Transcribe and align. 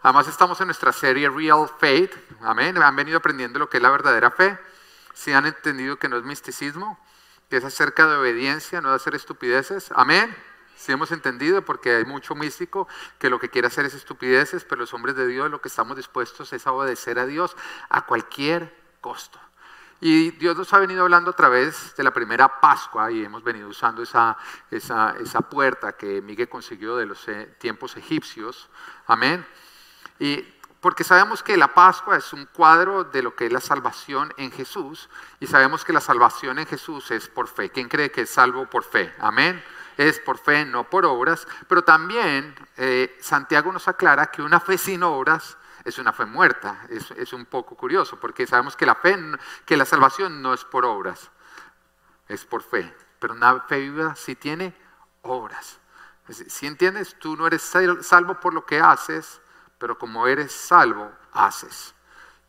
Además 0.00 0.28
estamos 0.28 0.60
en 0.60 0.68
nuestra 0.68 0.92
serie 0.92 1.28
Real 1.28 1.68
Faith, 1.78 2.14
amén. 2.40 2.80
Han 2.80 2.94
venido 2.94 3.18
aprendiendo 3.18 3.58
lo 3.58 3.68
que 3.68 3.78
es 3.78 3.82
la 3.82 3.90
verdadera 3.90 4.30
fe. 4.30 4.56
Si 5.12 5.32
han 5.32 5.44
entendido 5.44 5.98
que 5.98 6.08
no 6.08 6.16
es 6.16 6.22
misticismo, 6.22 6.96
que 7.50 7.56
es 7.56 7.64
acerca 7.64 8.06
de 8.06 8.16
obediencia, 8.16 8.80
no 8.80 8.90
de 8.90 8.94
hacer 8.94 9.16
estupideces, 9.16 9.90
amén. 9.92 10.34
Si 10.76 10.92
hemos 10.92 11.10
entendido, 11.10 11.62
porque 11.62 11.96
hay 11.96 12.04
mucho 12.04 12.36
místico 12.36 12.86
que 13.18 13.28
lo 13.28 13.40
que 13.40 13.48
quiere 13.48 13.66
hacer 13.66 13.86
es 13.86 13.94
estupideces, 13.94 14.64
pero 14.64 14.82
los 14.82 14.94
hombres 14.94 15.16
de 15.16 15.26
Dios 15.26 15.50
lo 15.50 15.60
que 15.60 15.66
estamos 15.66 15.96
dispuestos 15.96 16.52
es 16.52 16.64
a 16.68 16.72
obedecer 16.72 17.18
a 17.18 17.26
Dios 17.26 17.56
a 17.88 18.06
cualquier 18.06 18.72
costo. 19.00 19.40
Y 20.00 20.30
Dios 20.30 20.56
nos 20.56 20.72
ha 20.72 20.78
venido 20.78 21.02
hablando 21.02 21.32
a 21.32 21.36
través 21.36 21.96
de 21.96 22.04
la 22.04 22.12
primera 22.12 22.60
Pascua 22.60 23.10
y 23.10 23.24
hemos 23.24 23.42
venido 23.42 23.68
usando 23.68 24.04
esa, 24.04 24.38
esa, 24.70 25.16
esa 25.18 25.40
puerta 25.40 25.96
que 25.96 26.22
Miguel 26.22 26.48
consiguió 26.48 26.96
de 26.96 27.06
los 27.06 27.26
eh, 27.26 27.56
tiempos 27.58 27.96
egipcios. 27.96 28.70
Amén. 29.08 29.44
Y 30.18 30.42
porque 30.80 31.02
sabemos 31.02 31.42
que 31.42 31.56
la 31.56 31.74
Pascua 31.74 32.16
es 32.16 32.32
un 32.32 32.46
cuadro 32.46 33.04
de 33.04 33.22
lo 33.22 33.34
que 33.34 33.46
es 33.46 33.52
la 33.52 33.60
salvación 33.60 34.32
en 34.36 34.52
Jesús 34.52 35.08
y 35.40 35.46
sabemos 35.46 35.84
que 35.84 35.92
la 35.92 36.00
salvación 36.00 36.58
en 36.58 36.66
Jesús 36.66 37.10
es 37.10 37.28
por 37.28 37.48
fe. 37.48 37.70
¿Quién 37.70 37.88
cree 37.88 38.12
que 38.12 38.22
es 38.22 38.30
salvo 38.30 38.66
por 38.66 38.84
fe? 38.84 39.12
Amén. 39.18 39.62
Es 39.96 40.20
por 40.20 40.38
fe, 40.38 40.64
no 40.64 40.88
por 40.88 41.04
obras. 41.04 41.48
Pero 41.68 41.82
también 41.82 42.54
eh, 42.76 43.18
Santiago 43.20 43.72
nos 43.72 43.88
aclara 43.88 44.30
que 44.30 44.42
una 44.42 44.60
fe 44.60 44.78
sin 44.78 45.02
obras 45.02 45.56
es 45.84 45.98
una 45.98 46.12
fe 46.12 46.26
muerta. 46.26 46.86
Es, 46.88 47.10
es, 47.10 47.32
un 47.32 47.46
poco 47.46 47.74
curioso 47.74 48.18
porque 48.20 48.46
sabemos 48.46 48.76
que 48.76 48.86
la 48.86 48.94
fe, 48.94 49.18
que 49.64 49.76
la 49.76 49.84
salvación 49.84 50.40
no 50.40 50.54
es 50.54 50.64
por 50.64 50.84
obras, 50.84 51.28
es 52.28 52.44
por 52.44 52.62
fe. 52.62 52.94
Pero 53.18 53.34
una 53.34 53.60
fe 53.62 53.80
viva 53.80 54.14
sí 54.14 54.36
tiene 54.36 54.72
obras. 55.22 55.80
Si 56.30 56.66
entiendes, 56.66 57.18
tú 57.18 57.36
no 57.36 57.46
eres 57.46 57.62
salvo 57.62 58.38
por 58.38 58.54
lo 58.54 58.66
que 58.66 58.80
haces, 58.80 59.40
pero 59.78 59.98
como 59.98 60.26
eres 60.26 60.52
salvo, 60.52 61.10
haces. 61.32 61.94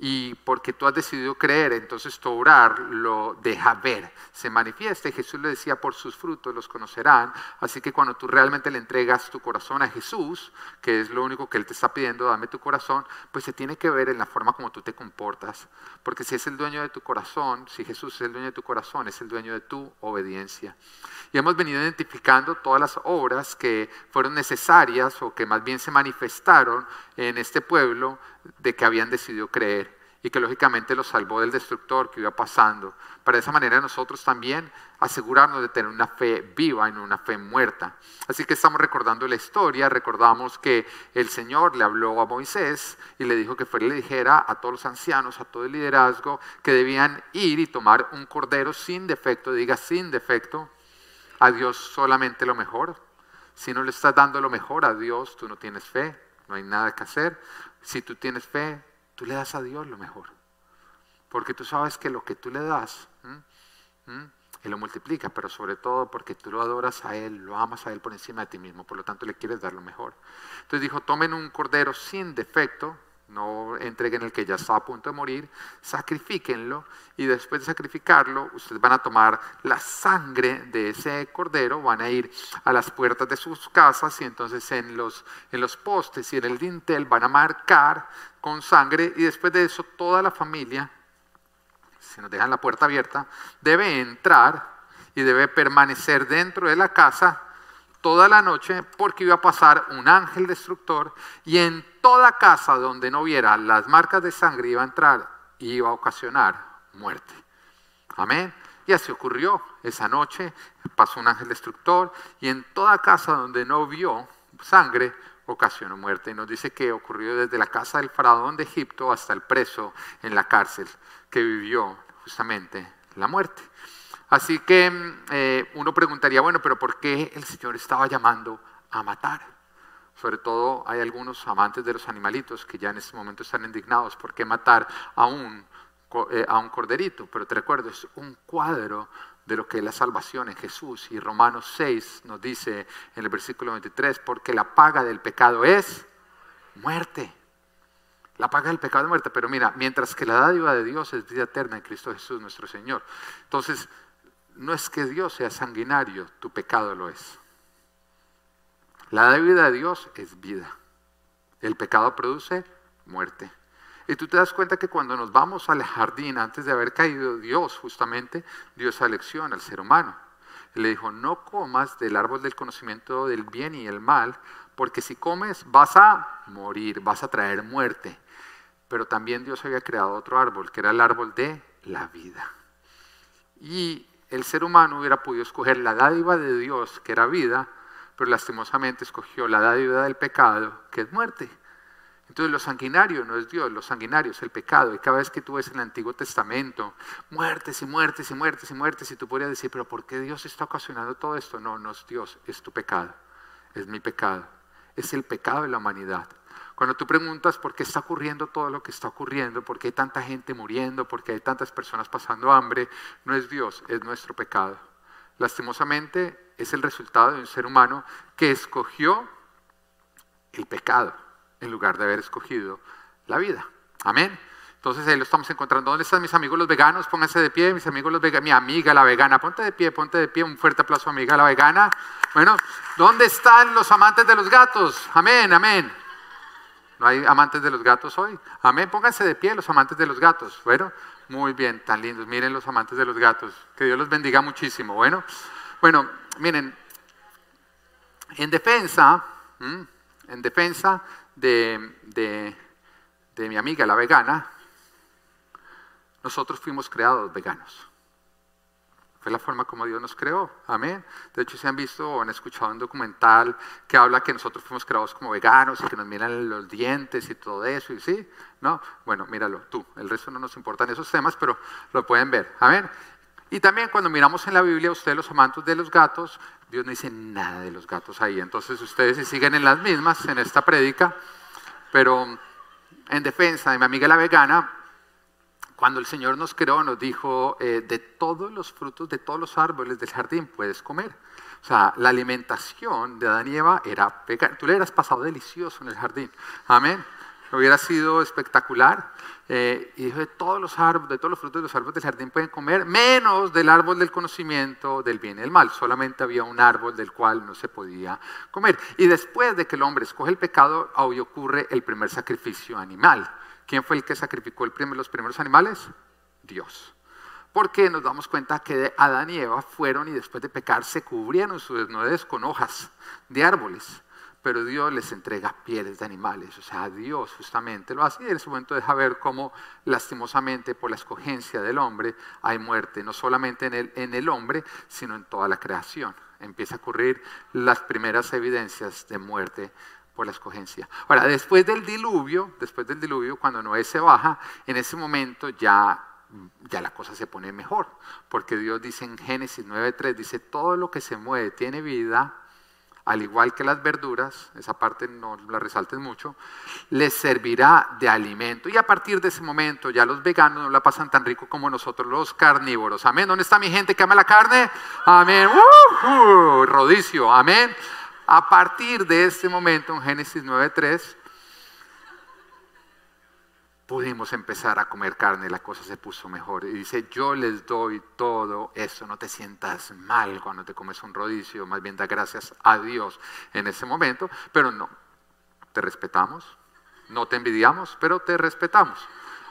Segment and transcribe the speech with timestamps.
[0.01, 5.11] Y porque tú has decidido creer, entonces tu orar lo deja ver, se manifiesta.
[5.11, 7.33] Jesús le decía, por sus frutos los conocerán.
[7.59, 11.49] Así que cuando tú realmente le entregas tu corazón a Jesús, que es lo único
[11.49, 14.25] que Él te está pidiendo, dame tu corazón, pues se tiene que ver en la
[14.25, 15.67] forma como tú te comportas.
[16.01, 18.63] Porque si es el dueño de tu corazón, si Jesús es el dueño de tu
[18.63, 20.77] corazón, es el dueño de tu obediencia.
[21.33, 25.91] Y hemos venido identificando todas las obras que fueron necesarias o que más bien se
[25.91, 28.17] manifestaron en este pueblo
[28.59, 32.93] de que habían decidido creer y que lógicamente los salvó del destructor que iba pasando.
[33.23, 37.17] Para de esa manera nosotros también asegurarnos de tener una fe viva y no una
[37.17, 37.95] fe muerta.
[38.27, 43.23] Así que estamos recordando la historia, recordamos que el Señor le habló a Moisés y
[43.23, 46.41] le dijo que fuera y le dijera a todos los ancianos, a todo el liderazgo,
[46.61, 50.69] que debían ir y tomar un cordero sin defecto, diga sin defecto,
[51.39, 53.01] a Dios solamente lo mejor.
[53.55, 56.17] Si no le estás dando lo mejor a Dios, tú no tienes fe,
[56.49, 57.39] no hay nada que hacer.
[57.81, 58.83] Si tú tienes fe,
[59.15, 60.29] tú le das a Dios lo mejor.
[61.29, 63.07] Porque tú sabes que lo que tú le das,
[64.05, 67.93] Él lo multiplica, pero sobre todo porque tú lo adoras a Él, lo amas a
[67.93, 70.13] Él por encima de ti mismo, por lo tanto le quieres dar lo mejor.
[70.61, 72.97] Entonces dijo, tomen un cordero sin defecto,
[73.29, 75.49] no entreguen el que ya está a punto de morir,
[75.81, 76.85] sacrifíquenlo
[77.17, 82.09] y después de sacrificarlo, ustedes van a tomar la sangre de ese cordero, van a
[82.09, 82.31] ir
[82.63, 86.45] a las puertas de sus casas y entonces en los, en los postes y en
[86.45, 88.09] el dintel van a marcar
[88.41, 90.89] con sangre y después de eso toda la familia,
[91.99, 93.27] si nos dejan la puerta abierta,
[93.61, 94.79] debe entrar
[95.13, 97.43] y debe permanecer dentro de la casa
[98.01, 101.13] toda la noche porque iba a pasar un ángel destructor
[101.43, 105.29] y en toda casa donde no viera las marcas de sangre iba a entrar
[105.59, 106.55] y iba a ocasionar
[106.93, 107.33] muerte.
[108.15, 108.53] Amén.
[108.85, 109.61] Y así ocurrió.
[109.83, 110.53] Esa noche
[110.95, 114.27] pasó un ángel destructor y en toda casa donde no vio
[114.61, 115.13] sangre
[115.45, 116.31] ocasionó muerte.
[116.31, 119.93] Y nos dice que ocurrió desde la casa del faraón de Egipto hasta el preso
[120.21, 120.87] en la cárcel
[121.29, 123.61] que vivió justamente la muerte.
[124.29, 124.91] Así que
[125.31, 128.59] eh, uno preguntaría, bueno, pero ¿por qué el Señor estaba llamando
[128.91, 129.58] a matar?
[130.19, 134.17] Sobre todo hay algunos amantes de los animalitos que ya en este momento están indignados.
[134.17, 134.85] ¿Por qué matar
[135.15, 135.65] a un,
[136.31, 137.25] eh, a un corderito?
[137.27, 139.07] Pero te recuerdo, es un cuadro
[139.45, 141.07] de lo que es la salvación en Jesús.
[141.11, 142.85] Y Romanos 6 nos dice
[143.15, 146.05] en el versículo 23, porque la paga del pecado es
[146.75, 147.33] muerte.
[148.37, 149.29] La paga del pecado es muerte.
[149.29, 152.67] Pero mira, mientras que la dádiva de Dios es vida eterna en Cristo Jesús nuestro
[152.67, 153.03] Señor.
[153.43, 153.87] Entonces,
[154.55, 157.39] no es que Dios sea sanguinario, tu pecado lo es.
[159.11, 160.75] La vida de Dios es vida.
[161.61, 162.63] El pecado produce
[163.05, 163.51] muerte.
[164.07, 167.37] Y tú te das cuenta que cuando nos vamos al jardín, antes de haber caído
[167.37, 168.43] Dios, justamente,
[168.75, 170.15] dio esa lección al ser humano.
[170.75, 174.37] le dijo, no comas del árbol del conocimiento del bien y el mal,
[174.75, 178.17] porque si comes vas a morir, vas a traer muerte.
[178.87, 182.51] Pero también Dios había creado otro árbol, que era el árbol de la vida.
[183.59, 187.67] Y el ser humano hubiera podido escoger la dádiva de Dios, que era vida,
[188.19, 191.49] pero lastimosamente escogió la dádiva del pecado, que es muerte.
[192.27, 194.93] Entonces lo sanguinario no es Dios, lo sanguinario es el pecado.
[194.93, 196.95] Y cada vez que tú ves en el Antiguo Testamento
[197.29, 200.45] muertes y muertes y muertes y muertes, y tú podrías decir, pero ¿por qué Dios
[200.45, 201.61] está ocasionando todo esto?
[201.61, 203.15] No, no es Dios, es tu pecado,
[203.73, 204.45] es mi pecado,
[204.97, 206.27] es el pecado de la humanidad.
[206.75, 209.93] Cuando tú preguntas por qué está ocurriendo todo lo que está ocurriendo, por qué hay
[209.93, 212.89] tanta gente muriendo, por qué hay tantas personas pasando hambre,
[213.23, 214.88] no es Dios, es nuestro pecado.
[215.39, 218.03] Lastimosamente es el resultado de un ser humano
[218.35, 219.27] que escogió
[220.53, 221.13] el pecado
[221.61, 222.79] en lugar de haber escogido
[223.27, 223.65] la vida.
[224.03, 224.37] Amén.
[224.75, 225.91] Entonces ahí lo estamos encontrando.
[225.91, 227.07] ¿Dónde están mis amigos los veganos?
[227.07, 230.17] Pónganse de pie, mis amigos los veganos, mi amiga la vegana, ponte de pie, ponte
[230.17, 231.89] de pie, un fuerte aplauso amiga la vegana.
[232.33, 232.55] Bueno,
[232.97, 235.09] ¿dónde están los amantes de los gatos?
[235.13, 235.91] Amén, amén.
[236.97, 238.37] ¿No hay amantes de los gatos hoy?
[238.61, 238.89] Amén.
[238.89, 240.61] Pónganse de pie los amantes de los gatos.
[240.63, 240.91] Bueno,
[241.29, 242.27] muy bien, tan lindos.
[242.27, 243.53] Miren los amantes de los gatos.
[243.75, 244.95] Que Dios los bendiga muchísimo.
[244.95, 245.23] Bueno,
[245.81, 246.09] bueno,
[246.39, 246.75] miren,
[248.35, 249.23] en defensa,
[250.27, 251.01] en defensa
[251.35, 252.55] de,
[253.35, 254.49] de mi amiga la vegana,
[256.23, 257.88] nosotros fuimos creados veganos.
[259.19, 260.49] Fue la forma como Dios nos creó.
[260.67, 261.03] Amén.
[261.33, 264.85] De hecho, se han visto o han escuchado un documental que habla que nosotros fuimos
[264.85, 267.91] creados como veganos y que nos miran los dientes y todo eso.
[267.91, 268.29] ¿Y sí?
[268.61, 268.81] ¿No?
[269.05, 269.85] Bueno, míralo tú.
[269.97, 271.57] El resto no nos importan esos temas, pero
[271.91, 272.55] lo pueden ver.
[272.61, 272.89] Amén.
[273.49, 276.39] Y también cuando miramos en la Biblia, ustedes los amantes de los gatos,
[276.69, 278.39] Dios no dice nada de los gatos ahí.
[278.39, 281.13] Entonces ustedes se siguen en las mismas en esta prédica.
[281.91, 282.39] Pero
[283.09, 284.78] en defensa de mi amiga la vegana,
[285.79, 289.57] cuando el Señor nos creó, nos dijo, eh, de todos los frutos, de todos los
[289.57, 291.15] árboles del jardín puedes comer.
[291.63, 294.57] O sea, la alimentación de Adán y Eva era vegana.
[294.57, 296.29] Tú le hubieras pasado delicioso en el jardín.
[296.67, 297.01] Amén.
[297.53, 299.13] Hubiera sido espectacular.
[299.47, 302.03] Eh, y dijo, de todos los árboles, de todos los frutos de los árboles del
[302.03, 305.69] jardín pueden comer, menos del árbol del conocimiento del bien y del mal.
[305.69, 308.19] Solamente había un árbol del cual no se podía
[308.51, 308.77] comer.
[308.97, 313.31] Y después de que el hombre escoge el pecado, hoy ocurre el primer sacrificio animal.
[313.69, 315.89] ¿Quién fue el que sacrificó los primeros animales?
[316.41, 316.95] Dios.
[317.53, 321.59] Porque nos damos cuenta que Adán y Eva fueron y después de pecar se cubrieron
[321.59, 322.89] su desnudez con hojas
[323.27, 324.01] de árboles.
[324.41, 326.57] Pero Dios les entrega pieles de animales.
[326.57, 329.53] O sea, Dios justamente lo hace y en ese momento deja ver cómo
[329.85, 334.63] lastimosamente por la escogencia del hombre hay muerte, no solamente en el, en el hombre,
[334.87, 336.15] sino en toda la creación.
[336.39, 337.21] Empieza a ocurrir
[337.53, 339.71] las primeras evidencias de muerte
[340.19, 340.89] por la escogencia.
[341.07, 344.37] Ahora, después del diluvio, después del diluvio, cuando Noé se baja,
[344.67, 345.97] en ese momento ya,
[346.69, 347.87] ya la cosa se pone mejor,
[348.27, 352.35] porque Dios dice en Génesis 9.3, dice, todo lo que se mueve tiene vida,
[353.05, 356.35] al igual que las verduras, esa parte no la resalten mucho,
[356.89, 358.67] les servirá de alimento.
[358.67, 361.69] Y a partir de ese momento ya los veganos no la pasan tan rico como
[361.69, 363.05] nosotros los carnívoros.
[363.05, 363.25] Amén.
[363.25, 364.69] ¿Dónde está mi gente que ama la carne?
[365.05, 365.47] Amén.
[365.47, 367.31] Uh, rodicio.
[367.31, 367.73] Amén.
[368.31, 371.15] A partir de este momento, en Génesis 9.3,
[373.87, 376.63] pudimos empezar a comer carne, la cosa se puso mejor.
[376.65, 381.11] Y dice, yo les doy todo eso, no te sientas mal cuando te comes un
[381.11, 383.19] rodicio, más bien da gracias a Dios
[383.51, 384.91] en ese momento, pero no,
[385.73, 386.55] te respetamos,
[387.07, 388.99] no te envidiamos, pero te respetamos.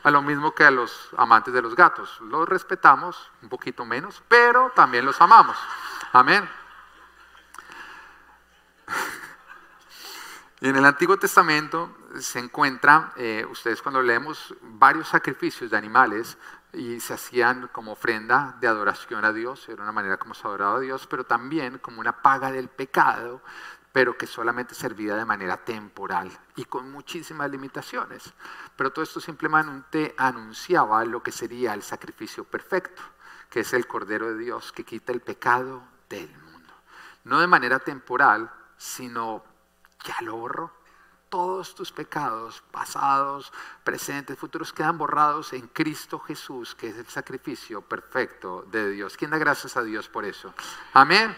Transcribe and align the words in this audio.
A 0.04 0.12
lo 0.12 0.22
mismo 0.22 0.54
que 0.54 0.62
a 0.62 0.70
los 0.70 1.10
amantes 1.16 1.52
de 1.52 1.62
los 1.62 1.74
gatos, 1.74 2.20
los 2.20 2.48
respetamos 2.48 3.32
un 3.42 3.48
poquito 3.48 3.84
menos, 3.84 4.22
pero 4.28 4.70
también 4.76 5.04
los 5.04 5.20
amamos. 5.20 5.56
Amén. 6.12 6.48
En 10.60 10.74
el 10.74 10.84
Antiguo 10.84 11.16
Testamento 11.18 11.96
se 12.18 12.40
encuentra, 12.40 13.12
eh, 13.16 13.46
ustedes 13.48 13.80
cuando 13.80 14.02
leemos, 14.02 14.54
varios 14.62 15.08
sacrificios 15.08 15.70
de 15.70 15.76
animales 15.76 16.36
y 16.72 16.98
se 16.98 17.14
hacían 17.14 17.68
como 17.68 17.92
ofrenda 17.92 18.56
de 18.60 18.66
adoración 18.66 19.24
a 19.24 19.32
Dios, 19.32 19.68
era 19.68 19.82
una 19.82 19.92
manera 19.92 20.16
como 20.16 20.34
se 20.34 20.46
adoraba 20.46 20.78
a 20.78 20.80
Dios, 20.80 21.06
pero 21.06 21.24
también 21.24 21.78
como 21.78 22.00
una 22.00 22.22
paga 22.22 22.50
del 22.50 22.68
pecado, 22.68 23.40
pero 23.92 24.18
que 24.18 24.26
solamente 24.26 24.74
servía 24.74 25.14
de 25.14 25.24
manera 25.24 25.56
temporal 25.64 26.30
y 26.56 26.64
con 26.64 26.90
muchísimas 26.90 27.50
limitaciones. 27.50 28.34
Pero 28.76 28.92
todo 28.92 29.02
esto 29.02 29.20
simplemente 29.20 30.14
anunciaba 30.18 31.04
lo 31.04 31.22
que 31.22 31.32
sería 31.32 31.72
el 31.72 31.82
sacrificio 31.82 32.44
perfecto, 32.44 33.02
que 33.48 33.60
es 33.60 33.72
el 33.72 33.86
Cordero 33.86 34.28
de 34.28 34.38
Dios 34.38 34.72
que 34.72 34.84
quita 34.84 35.12
el 35.12 35.20
pecado 35.20 35.82
del 36.08 36.28
mundo. 36.28 36.74
No 37.24 37.40
de 37.40 37.46
manera 37.46 37.78
temporal, 37.78 38.50
sino 38.76 39.42
ya 40.04 40.16
lo 40.22 40.36
borró. 40.36 40.72
Todos 41.28 41.74
tus 41.74 41.92
pecados, 41.92 42.62
pasados, 42.70 43.52
presentes, 43.84 44.38
futuros, 44.38 44.72
quedan 44.72 44.96
borrados 44.96 45.52
en 45.52 45.68
Cristo 45.68 46.18
Jesús, 46.18 46.74
que 46.74 46.88
es 46.88 46.96
el 46.96 47.06
sacrificio 47.06 47.82
perfecto 47.82 48.64
de 48.70 48.90
Dios. 48.90 49.16
¿Quién 49.16 49.30
da 49.30 49.38
gracias 49.38 49.76
a 49.76 49.82
Dios 49.82 50.08
por 50.08 50.24
eso? 50.24 50.54
Amén. 50.94 51.36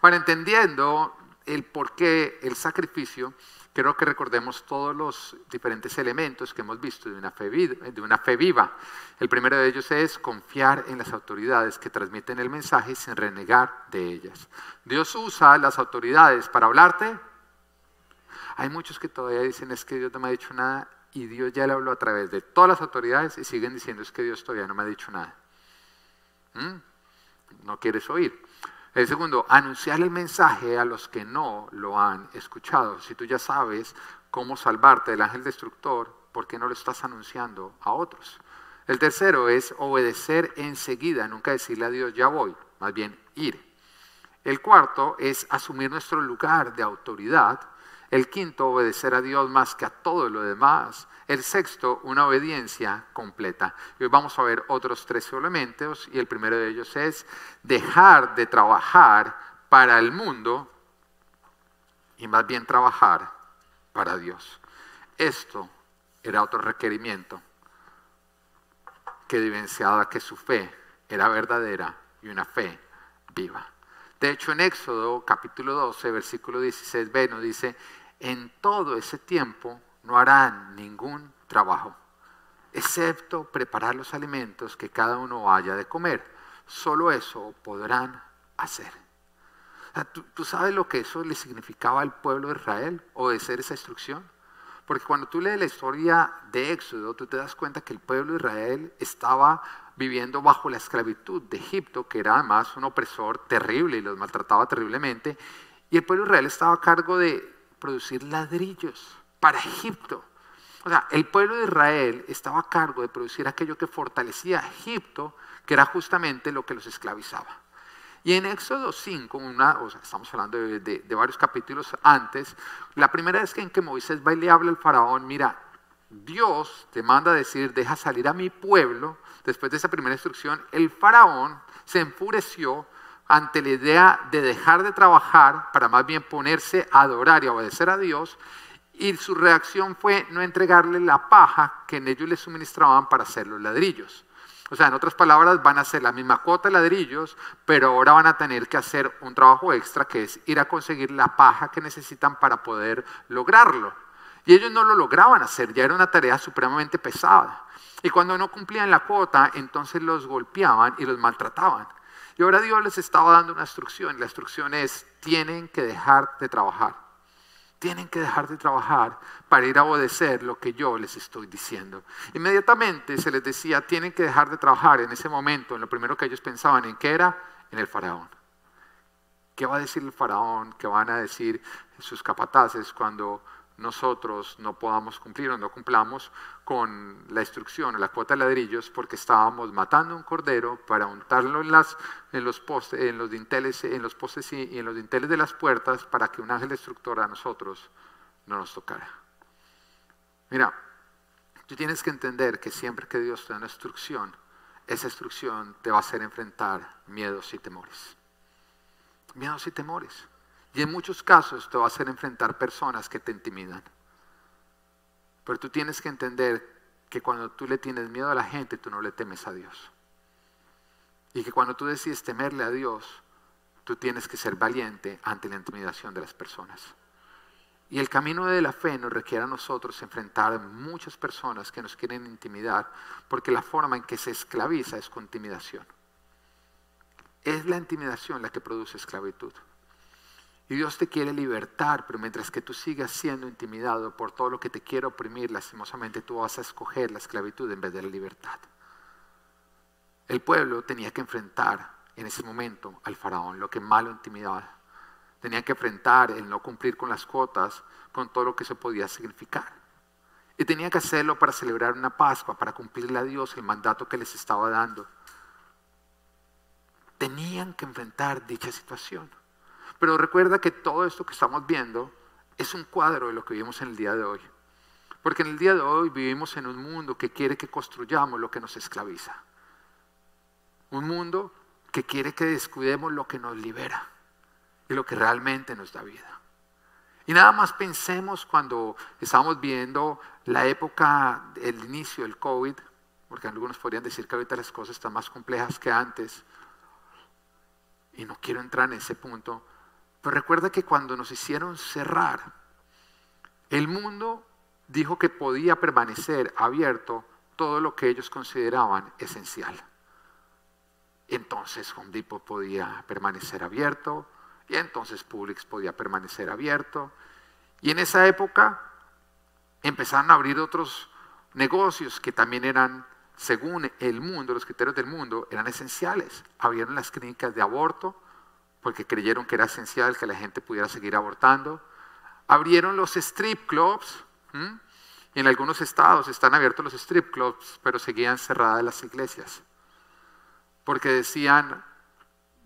Ahora, 0.00 0.16
entendiendo 0.16 1.14
el 1.44 1.64
por 1.64 1.94
qué 1.94 2.40
el 2.42 2.56
sacrificio, 2.56 3.34
quiero 3.72 3.94
que 3.94 4.06
recordemos 4.06 4.64
todos 4.64 4.96
los 4.96 5.36
diferentes 5.50 5.98
elementos 5.98 6.54
que 6.54 6.62
hemos 6.62 6.80
visto 6.80 7.10
de 7.10 7.16
una, 7.16 7.30
fe 7.30 7.50
de 7.50 8.00
una 8.00 8.16
fe 8.16 8.36
viva. 8.36 8.74
El 9.20 9.28
primero 9.28 9.56
de 9.56 9.68
ellos 9.68 9.90
es 9.90 10.18
confiar 10.18 10.86
en 10.88 10.96
las 10.96 11.12
autoridades 11.12 11.78
que 11.78 11.90
transmiten 11.90 12.38
el 12.38 12.48
mensaje 12.48 12.94
sin 12.94 13.14
renegar 13.14 13.84
de 13.90 14.02
ellas. 14.02 14.48
Dios 14.82 15.14
usa 15.14 15.58
las 15.58 15.78
autoridades 15.78 16.48
para 16.48 16.64
hablarte 16.64 17.18
hay 18.56 18.70
muchos 18.70 18.98
que 18.98 19.08
todavía 19.08 19.42
dicen 19.42 19.70
es 19.70 19.84
que 19.84 19.96
Dios 19.96 20.12
no 20.12 20.18
me 20.18 20.28
ha 20.28 20.30
dicho 20.30 20.52
nada 20.54 20.88
y 21.12 21.26
Dios 21.26 21.52
ya 21.52 21.66
le 21.66 21.74
habló 21.74 21.92
a 21.92 21.96
través 21.96 22.30
de 22.30 22.40
todas 22.40 22.68
las 22.68 22.80
autoridades 22.80 23.36
y 23.38 23.44
siguen 23.44 23.74
diciendo 23.74 24.02
es 24.02 24.10
que 24.10 24.22
Dios 24.22 24.42
todavía 24.44 24.66
no 24.66 24.74
me 24.74 24.82
ha 24.82 24.86
dicho 24.86 25.10
nada. 25.12 25.34
¿Mm? 26.54 27.66
No 27.66 27.78
quieres 27.78 28.08
oír. 28.08 28.42
El 28.94 29.06
segundo, 29.06 29.44
anunciar 29.50 30.00
el 30.00 30.10
mensaje 30.10 30.78
a 30.78 30.86
los 30.86 31.06
que 31.06 31.22
no 31.22 31.68
lo 31.72 32.00
han 32.00 32.30
escuchado. 32.32 32.98
Si 33.00 33.14
tú 33.14 33.26
ya 33.26 33.38
sabes 33.38 33.94
cómo 34.30 34.56
salvarte 34.56 35.10
del 35.10 35.20
ángel 35.20 35.44
destructor, 35.44 36.14
¿por 36.32 36.46
qué 36.46 36.58
no 36.58 36.66
lo 36.66 36.72
estás 36.72 37.04
anunciando 37.04 37.74
a 37.82 37.92
otros? 37.92 38.40
El 38.86 38.98
tercero 38.98 39.50
es 39.50 39.74
obedecer 39.76 40.54
enseguida, 40.56 41.28
nunca 41.28 41.50
decirle 41.50 41.84
a 41.84 41.90
Dios 41.90 42.14
ya 42.14 42.28
voy, 42.28 42.56
más 42.80 42.94
bien 42.94 43.18
ir. 43.34 43.62
El 44.44 44.62
cuarto 44.62 45.16
es 45.18 45.46
asumir 45.50 45.90
nuestro 45.90 46.22
lugar 46.22 46.74
de 46.74 46.82
autoridad 46.82 47.60
el 48.10 48.30
quinto, 48.30 48.68
obedecer 48.68 49.14
a 49.14 49.22
Dios 49.22 49.48
más 49.50 49.74
que 49.74 49.84
a 49.84 49.90
todo 49.90 50.28
lo 50.28 50.42
demás. 50.42 51.08
El 51.26 51.42
sexto, 51.42 52.00
una 52.04 52.26
obediencia 52.26 53.06
completa. 53.12 53.74
Y 53.98 54.04
hoy 54.04 54.10
vamos 54.10 54.38
a 54.38 54.42
ver 54.42 54.64
otros 54.68 55.06
tres 55.06 55.32
elementos 55.32 56.08
y 56.12 56.18
el 56.18 56.26
primero 56.26 56.56
de 56.56 56.68
ellos 56.68 56.94
es 56.96 57.26
dejar 57.62 58.34
de 58.34 58.46
trabajar 58.46 59.36
para 59.68 59.98
el 59.98 60.12
mundo 60.12 60.70
y 62.18 62.28
más 62.28 62.46
bien 62.46 62.64
trabajar 62.64 63.32
para 63.92 64.16
Dios. 64.16 64.60
Esto 65.18 65.68
era 66.22 66.42
otro 66.42 66.60
requerimiento 66.60 67.40
que 69.26 69.38
evidenciaba 69.38 70.08
que 70.08 70.20
su 70.20 70.36
fe 70.36 70.72
era 71.08 71.28
verdadera 71.28 71.94
y 72.22 72.28
una 72.28 72.44
fe 72.44 72.78
viva. 73.34 73.75
De 74.20 74.30
hecho, 74.30 74.52
en 74.52 74.60
Éxodo 74.60 75.24
capítulo 75.26 75.74
12, 75.74 76.10
versículo 76.10 76.62
16b 76.62 77.28
nos 77.28 77.42
dice, 77.42 77.76
en 78.18 78.50
todo 78.62 78.96
ese 78.96 79.18
tiempo 79.18 79.78
no 80.04 80.16
harán 80.16 80.74
ningún 80.74 81.34
trabajo, 81.46 81.94
excepto 82.72 83.44
preparar 83.44 83.94
los 83.94 84.14
alimentos 84.14 84.76
que 84.76 84.88
cada 84.88 85.18
uno 85.18 85.52
haya 85.52 85.76
de 85.76 85.84
comer. 85.84 86.24
Solo 86.66 87.12
eso 87.12 87.54
podrán 87.62 88.22
hacer. 88.56 88.90
¿tú, 90.12 90.24
¿tú, 90.34 90.44
sabes 90.44 90.74
lo 90.74 90.88
que 90.88 91.00
eso 91.00 91.22
le 91.22 91.34
significaba 91.34 92.00
al 92.00 92.14
pueblo 92.20 92.48
de 92.48 92.54
Israel, 92.54 93.02
obedecer 93.12 93.60
esa 93.60 93.74
instrucción? 93.74 94.26
Porque 94.86 95.04
cuando 95.04 95.26
tú 95.28 95.40
lees 95.40 95.58
la 95.58 95.64
historia 95.66 96.32
de 96.52 96.72
Éxodo, 96.72 97.14
tú 97.14 97.26
te 97.26 97.36
das 97.36 97.54
cuenta 97.54 97.80
que 97.82 97.92
el 97.92 97.98
pueblo 97.98 98.32
de 98.32 98.38
Israel 98.38 98.94
estaba 98.98 99.62
viviendo 99.96 100.42
bajo 100.42 100.70
la 100.70 100.76
esclavitud 100.76 101.42
de 101.42 101.56
Egipto, 101.56 102.06
que 102.06 102.18
era 102.20 102.34
además 102.34 102.76
un 102.76 102.84
opresor 102.84 103.38
terrible 103.48 103.96
y 103.96 104.02
los 104.02 104.18
maltrataba 104.18 104.66
terriblemente. 104.66 105.36
Y 105.90 105.96
el 105.96 106.04
pueblo 106.04 106.24
Israel 106.26 106.46
estaba 106.46 106.74
a 106.74 106.80
cargo 106.80 107.18
de 107.18 107.56
producir 107.78 108.22
ladrillos 108.22 109.16
para 109.40 109.58
Egipto. 109.58 110.24
O 110.84 110.88
sea, 110.88 111.08
el 111.10 111.26
pueblo 111.26 111.56
de 111.56 111.64
Israel 111.64 112.24
estaba 112.28 112.60
a 112.60 112.68
cargo 112.68 113.02
de 113.02 113.08
producir 113.08 113.48
aquello 113.48 113.76
que 113.76 113.86
fortalecía 113.86 114.60
a 114.60 114.68
Egipto, 114.68 115.34
que 115.64 115.74
era 115.74 115.84
justamente 115.84 116.52
lo 116.52 116.64
que 116.64 116.74
los 116.74 116.86
esclavizaba. 116.86 117.66
Y 118.22 118.34
en 118.34 118.46
Éxodo 118.46 118.92
5, 118.92 119.38
una, 119.38 119.78
estamos 120.02 120.32
hablando 120.34 120.58
de, 120.58 121.02
varios 121.14 121.38
capítulos 121.38 121.96
antes, 122.02 122.56
la 122.96 123.10
primera 123.10 123.40
vez 123.40 123.54
que 123.54 123.60
en 123.60 123.70
que 123.70 123.80
Moisés 123.80 124.20
va 124.26 124.32
y 124.32 124.36
le 124.36 124.50
habla 124.50 124.70
al 124.70 124.76
faraón, 124.76 125.26
mira, 125.26 125.56
Dios 126.10 126.88
te 126.90 127.02
manda 127.02 127.32
decir, 127.32 127.72
deja 127.72 127.94
salir 127.94 128.26
a 128.26 128.32
mi 128.32 128.50
pueblo. 128.50 129.18
Después 129.46 129.70
de 129.70 129.78
esa 129.78 129.88
primera 129.88 130.14
instrucción, 130.14 130.60
el 130.72 130.90
faraón 130.90 131.58
se 131.84 132.00
enfureció 132.00 132.84
ante 133.28 133.62
la 133.62 133.68
idea 133.68 134.20
de 134.30 134.42
dejar 134.42 134.82
de 134.82 134.92
trabajar 134.92 135.70
para 135.72 135.88
más 135.88 136.04
bien 136.04 136.22
ponerse 136.22 136.88
a 136.90 137.02
adorar 137.02 137.44
y 137.44 137.48
obedecer 137.48 137.88
a 137.88 137.96
Dios. 137.96 138.38
Y 138.92 139.16
su 139.16 139.34
reacción 139.34 139.94
fue 139.94 140.26
no 140.30 140.42
entregarle 140.42 140.98
la 140.98 141.28
paja 141.28 141.84
que 141.86 141.98
en 141.98 142.08
ellos 142.08 142.28
le 142.28 142.36
suministraban 142.36 143.08
para 143.08 143.22
hacer 143.22 143.46
los 143.46 143.60
ladrillos. 143.60 144.24
O 144.70 144.74
sea, 144.74 144.88
en 144.88 144.94
otras 144.94 145.14
palabras, 145.14 145.62
van 145.62 145.78
a 145.78 145.82
hacer 145.82 146.02
la 146.02 146.10
misma 146.10 146.38
cuota 146.38 146.68
de 146.68 146.72
ladrillos, 146.72 147.36
pero 147.64 147.90
ahora 147.90 148.12
van 148.12 148.26
a 148.26 148.36
tener 148.36 148.68
que 148.68 148.76
hacer 148.76 149.16
un 149.20 149.32
trabajo 149.32 149.72
extra 149.72 150.06
que 150.06 150.24
es 150.24 150.40
ir 150.46 150.58
a 150.58 150.64
conseguir 150.64 151.12
la 151.12 151.36
paja 151.36 151.68
que 151.68 151.80
necesitan 151.80 152.40
para 152.40 152.64
poder 152.64 153.04
lograrlo. 153.28 153.94
Y 154.44 154.54
ellos 154.54 154.72
no 154.72 154.82
lo 154.82 154.96
lograban 154.96 155.42
hacer, 155.42 155.72
ya 155.72 155.84
era 155.84 155.94
una 155.94 156.10
tarea 156.10 156.36
supremamente 156.36 156.98
pesada. 156.98 157.64
Y 158.06 158.10
cuando 158.10 158.38
no 158.38 158.52
cumplían 158.52 158.88
la 158.88 159.00
cuota, 159.00 159.50
entonces 159.54 160.00
los 160.00 160.28
golpeaban 160.28 160.94
y 160.98 161.04
los 161.04 161.18
maltrataban. 161.18 161.88
Y 162.36 162.44
ahora 162.44 162.60
Dios 162.60 162.80
les 162.84 162.98
estaba 162.98 163.32
dando 163.32 163.52
una 163.52 163.62
instrucción. 163.62 164.20
La 164.20 164.26
instrucción 164.26 164.74
es, 164.74 165.04
tienen 165.18 165.66
que 165.66 165.82
dejar 165.82 166.38
de 166.38 166.48
trabajar. 166.48 166.94
Tienen 167.80 168.06
que 168.06 168.20
dejar 168.20 168.46
de 168.46 168.58
trabajar 168.58 169.18
para 169.48 169.66
ir 169.66 169.76
a 169.76 169.82
obedecer 169.82 170.44
lo 170.44 170.56
que 170.56 170.72
yo 170.72 170.96
les 170.96 171.16
estoy 171.16 171.48
diciendo. 171.48 172.04
Inmediatamente 172.34 173.18
se 173.18 173.32
les 173.32 173.42
decía, 173.42 173.84
tienen 173.84 174.12
que 174.12 174.22
dejar 174.22 174.50
de 174.50 174.58
trabajar 174.58 175.00
en 175.00 175.10
ese 175.10 175.28
momento. 175.28 175.74
En 175.74 175.80
lo 175.80 175.88
primero 175.88 176.16
que 176.16 176.26
ellos 176.26 176.40
pensaban 176.40 176.84
en 176.84 176.94
qué 176.94 177.10
era, 177.10 177.36
en 177.72 177.80
el 177.80 177.88
faraón. 177.88 178.28
¿Qué 179.56 179.66
va 179.66 179.78
a 179.78 179.80
decir 179.80 180.04
el 180.04 180.12
faraón? 180.12 180.76
¿Qué 180.78 180.86
van 180.86 181.10
a 181.10 181.16
decir 181.16 181.60
sus 181.98 182.22
capataces 182.22 182.92
cuando 182.92 183.42
nosotros 183.78 184.56
no 184.58 184.78
podamos 184.78 185.20
cumplir 185.20 185.50
o 185.50 185.58
no 185.58 185.70
cumplamos 185.70 186.30
con 186.64 187.24
la 187.28 187.40
instrucción 187.40 187.94
o 187.94 187.98
la 187.98 188.08
cuota 188.08 188.34
de 188.34 188.38
ladrillos 188.38 188.90
porque 188.90 189.16
estábamos 189.16 189.72
matando 189.72 190.16
un 190.16 190.22
cordero 190.22 190.80
para 190.86 191.06
untarlo 191.06 191.60
en, 191.60 192.44
los 192.44 192.60
postes, 192.60 193.00
en 193.00 193.18
los 193.18 193.30
dinteles, 193.30 193.84
en 193.84 194.00
los 194.02 194.14
postes 194.14 194.52
y 194.52 194.78
en 194.78 194.84
los 194.84 194.96
dinteles 194.96 195.28
de 195.28 195.36
las 195.36 195.52
puertas 195.52 196.04
para 196.04 196.28
que 196.28 196.40
un 196.40 196.50
ángel 196.50 196.70
destructor 196.70 197.20
a 197.20 197.28
nosotros 197.28 197.90
no 198.46 198.56
nos 198.56 198.72
tocara. 198.72 199.08
Mira, 200.50 200.72
tú 201.66 201.76
tienes 201.76 202.02
que 202.02 202.10
entender 202.10 202.60
que 202.60 202.70
siempre 202.70 203.06
que 203.06 203.18
Dios 203.18 203.46
te 203.46 203.52
da 203.52 203.58
una 203.58 203.66
instrucción, 203.66 204.34
esa 204.86 205.06
instrucción 205.06 205.76
te 205.82 205.90
va 205.90 205.98
a 205.98 206.00
hacer 206.00 206.22
enfrentar 206.22 207.02
miedos 207.08 207.52
y 207.52 207.58
temores. 207.58 208.16
Miedos 209.34 209.66
y 209.66 209.70
temores. 209.70 210.26
Y 210.76 210.82
en 210.82 210.92
muchos 210.92 211.22
casos 211.22 211.70
te 211.70 211.78
va 211.78 211.84
a 211.84 211.86
hacer 211.86 212.06
enfrentar 212.06 212.58
personas 212.58 213.08
que 213.08 213.18
te 213.18 213.32
intimidan. 213.32 213.82
Pero 215.42 215.58
tú 215.58 215.70
tienes 215.70 216.02
que 216.02 216.10
entender 216.10 216.62
que 217.08 217.22
cuando 217.22 217.50
tú 217.50 217.66
le 217.66 217.78
tienes 217.78 218.10
miedo 218.10 218.30
a 218.30 218.34
la 218.34 218.44
gente, 218.44 218.76
tú 218.76 218.90
no 218.90 219.00
le 219.00 219.10
temes 219.10 219.46
a 219.46 219.54
Dios. 219.54 219.90
Y 221.32 221.42
que 221.42 221.50
cuando 221.50 221.76
tú 221.76 221.86
decides 221.86 222.22
temerle 222.22 222.62
a 222.62 222.70
Dios, 222.70 223.06
tú 223.84 223.96
tienes 223.96 224.28
que 224.28 224.36
ser 224.36 224.56
valiente 224.56 225.18
ante 225.22 225.48
la 225.48 225.56
intimidación 225.56 226.12
de 226.12 226.20
las 226.20 226.34
personas. 226.34 226.82
Y 227.88 227.98
el 227.98 228.10
camino 228.10 228.44
de 228.44 228.60
la 228.60 228.74
fe 228.74 228.98
nos 228.98 229.10
requiere 229.10 229.44
a 229.44 229.48
nosotros 229.48 230.02
enfrentar 230.02 230.52
a 230.52 230.58
muchas 230.58 231.16
personas 231.16 231.72
que 231.72 231.80
nos 231.80 231.96
quieren 231.96 232.26
intimidar, 232.26 232.92
porque 233.28 233.50
la 233.50 233.62
forma 233.62 233.96
en 233.96 234.02
que 234.02 234.18
se 234.18 234.30
esclaviza 234.30 234.98
es 234.98 235.08
con 235.08 235.22
intimidación. 235.22 235.86
Es 237.44 237.64
la 237.64 237.78
intimidación 237.78 238.42
la 238.42 238.50
que 238.50 238.60
produce 238.60 238.98
esclavitud. 238.98 239.54
Y 240.68 240.74
Dios 240.74 240.98
te 240.98 241.08
quiere 241.08 241.32
libertar, 241.32 242.06
pero 242.06 242.18
mientras 242.18 242.50
que 242.50 242.60
tú 242.60 242.74
sigas 242.74 243.12
siendo 243.12 243.46
intimidado 243.46 244.16
por 244.16 244.32
todo 244.32 244.50
lo 244.50 244.58
que 244.58 244.68
te 244.68 244.80
quiere 244.80 245.06
oprimir, 245.06 245.50
lastimosamente 245.50 246.22
tú 246.22 246.38
vas 246.38 246.58
a 246.58 246.62
escoger 246.62 247.12
la 247.12 247.18
esclavitud 247.18 247.70
en 247.70 247.80
vez 247.80 247.92
de 247.92 248.02
la 248.02 248.08
libertad. 248.08 248.58
El 250.26 250.40
pueblo 250.40 250.82
tenía 250.82 251.12
que 251.12 251.20
enfrentar 251.20 251.94
en 252.16 252.26
ese 252.26 252.42
momento 252.42 253.00
al 253.04 253.14
faraón, 253.14 253.60
lo 253.60 253.70
que 253.70 253.78
malo 253.78 254.10
intimidaba. 254.10 254.68
Tenía 255.40 255.62
que 255.62 255.72
enfrentar 255.72 256.32
el 256.32 256.48
no 256.48 256.60
cumplir 256.60 256.96
con 256.96 257.08
las 257.08 257.26
cuotas, 257.26 257.84
con 258.10 258.32
todo 258.32 258.44
lo 258.44 258.56
que 258.56 258.64
eso 258.64 258.74
podía 258.74 259.06
significar. 259.06 259.72
Y 260.58 260.64
tenía 260.64 260.90
que 260.90 260.98
hacerlo 260.98 261.38
para 261.38 261.52
celebrar 261.52 261.92
una 261.92 262.16
Pascua, 262.16 262.58
para 262.58 262.72
cumplirle 262.72 263.18
a 263.18 263.22
Dios 263.22 263.56
el 263.56 263.62
mandato 263.62 264.08
que 264.08 264.16
les 264.16 264.34
estaba 264.34 264.68
dando. 264.70 265.06
Tenían 267.18 267.74
que 267.74 267.84
enfrentar 267.84 268.46
dicha 268.46 268.72
situación. 268.72 269.30
Pero 269.98 270.18
recuerda 270.18 270.60
que 270.60 270.70
todo 270.70 271.04
esto 271.04 271.24
que 271.24 271.32
estamos 271.32 271.66
viendo 271.66 272.12
es 272.58 272.74
un 272.74 272.84
cuadro 272.84 273.28
de 273.28 273.32
lo 273.32 273.44
que 273.44 273.54
vivimos 273.54 273.80
en 273.82 273.88
el 273.88 273.96
día 273.96 274.14
de 274.14 274.24
hoy. 274.24 274.40
Porque 275.22 275.42
en 275.42 275.48
el 275.48 275.58
día 275.58 275.74
de 275.74 275.80
hoy 275.80 276.10
vivimos 276.10 276.56
en 276.56 276.66
un 276.66 276.76
mundo 276.76 277.16
que 277.16 277.30
quiere 277.30 277.56
que 277.56 277.68
construyamos 277.68 278.38
lo 278.38 278.50
que 278.50 278.60
nos 278.60 278.76
esclaviza. 278.76 279.42
Un 280.90 281.06
mundo 281.06 281.52
que 281.90 282.04
quiere 282.04 282.34
que 282.34 282.44
descuidemos 282.44 283.12
lo 283.12 283.26
que 283.26 283.38
nos 283.38 283.56
libera 283.56 284.08
y 284.88 284.94
lo 284.94 285.04
que 285.04 285.16
realmente 285.16 285.74
nos 285.74 285.92
da 285.92 286.02
vida. 286.02 286.40
Y 287.26 287.32
nada 287.32 287.50
más 287.50 287.72
pensemos 287.72 288.46
cuando 288.46 288.96
estamos 289.20 289.60
viendo 289.60 290.20
la 290.44 290.66
época, 290.66 291.46
el 291.56 291.84
inicio 291.84 292.22
del 292.22 292.36
COVID, 292.36 292.74
porque 293.28 293.48
algunos 293.48 293.78
podrían 293.78 294.04
decir 294.04 294.28
que 294.28 294.36
ahorita 294.36 294.54
las 294.54 294.70
cosas 294.70 294.94
están 294.94 295.12
más 295.12 295.28
complejas 295.28 295.78
que 295.80 295.90
antes, 295.90 296.44
y 298.12 298.24
no 298.24 298.36
quiero 298.40 298.60
entrar 298.60 298.92
en 298.92 298.98
ese 298.98 299.16
punto, 299.16 299.66
recuerda 300.30 300.70
que 300.70 300.84
cuando 300.84 301.16
nos 301.16 301.30
hicieron 301.30 301.76
cerrar, 301.76 302.52
el 303.70 303.88
mundo 303.88 304.46
dijo 304.88 305.18
que 305.18 305.28
podía 305.28 305.76
permanecer 305.76 306.54
abierto 306.56 307.24
todo 307.56 307.80
lo 307.80 307.94
que 307.94 308.08
ellos 308.08 308.30
consideraban 308.30 309.12
esencial. 309.18 309.74
Entonces 311.28 311.92
Home 311.96 312.10
Depot 312.10 312.44
podía 312.44 313.04
permanecer 313.06 313.64
abierto 313.64 314.26
y 314.68 314.76
entonces 314.76 315.24
Publix 315.24 315.64
podía 315.64 315.96
permanecer 315.96 316.50
abierto. 316.50 317.12
Y 317.80 317.90
en 317.90 317.98
esa 317.98 318.26
época 318.26 318.80
empezaron 319.82 320.30
a 320.30 320.34
abrir 320.34 320.58
otros 320.58 321.10
negocios 321.54 322.20
que 322.20 322.32
también 322.32 322.64
eran, 322.64 323.06
según 323.36 323.90
el 323.98 324.20
mundo, 324.20 324.54
los 324.54 324.64
criterios 324.64 324.94
del 324.94 325.06
mundo, 325.06 325.48
eran 325.50 325.66
esenciales. 325.66 326.44
Abrieron 326.58 326.94
las 326.94 327.10
clínicas 327.10 327.54
de 327.54 327.62
aborto, 327.62 328.20
porque 328.86 329.04
creyeron 329.04 329.46
que 329.46 329.56
era 329.56 329.64
esencial 329.64 330.16
que 330.16 330.28
la 330.28 330.36
gente 330.36 330.60
pudiera 330.60 330.88
seguir 330.88 331.16
abortando. 331.16 331.82
Abrieron 332.46 332.96
los 332.96 333.16
strip 333.16 333.66
clubs. 333.66 334.22
Y 335.34 335.40
en 335.40 335.46
algunos 335.48 335.80
estados 335.80 336.28
están 336.28 336.54
abiertos 336.54 336.84
los 336.84 336.94
strip 336.94 337.32
clubs, 337.32 337.80
pero 337.82 337.98
seguían 337.98 338.38
cerradas 338.38 338.84
las 338.84 339.02
iglesias. 339.02 339.60
Porque 340.84 341.08
decían, 341.08 341.84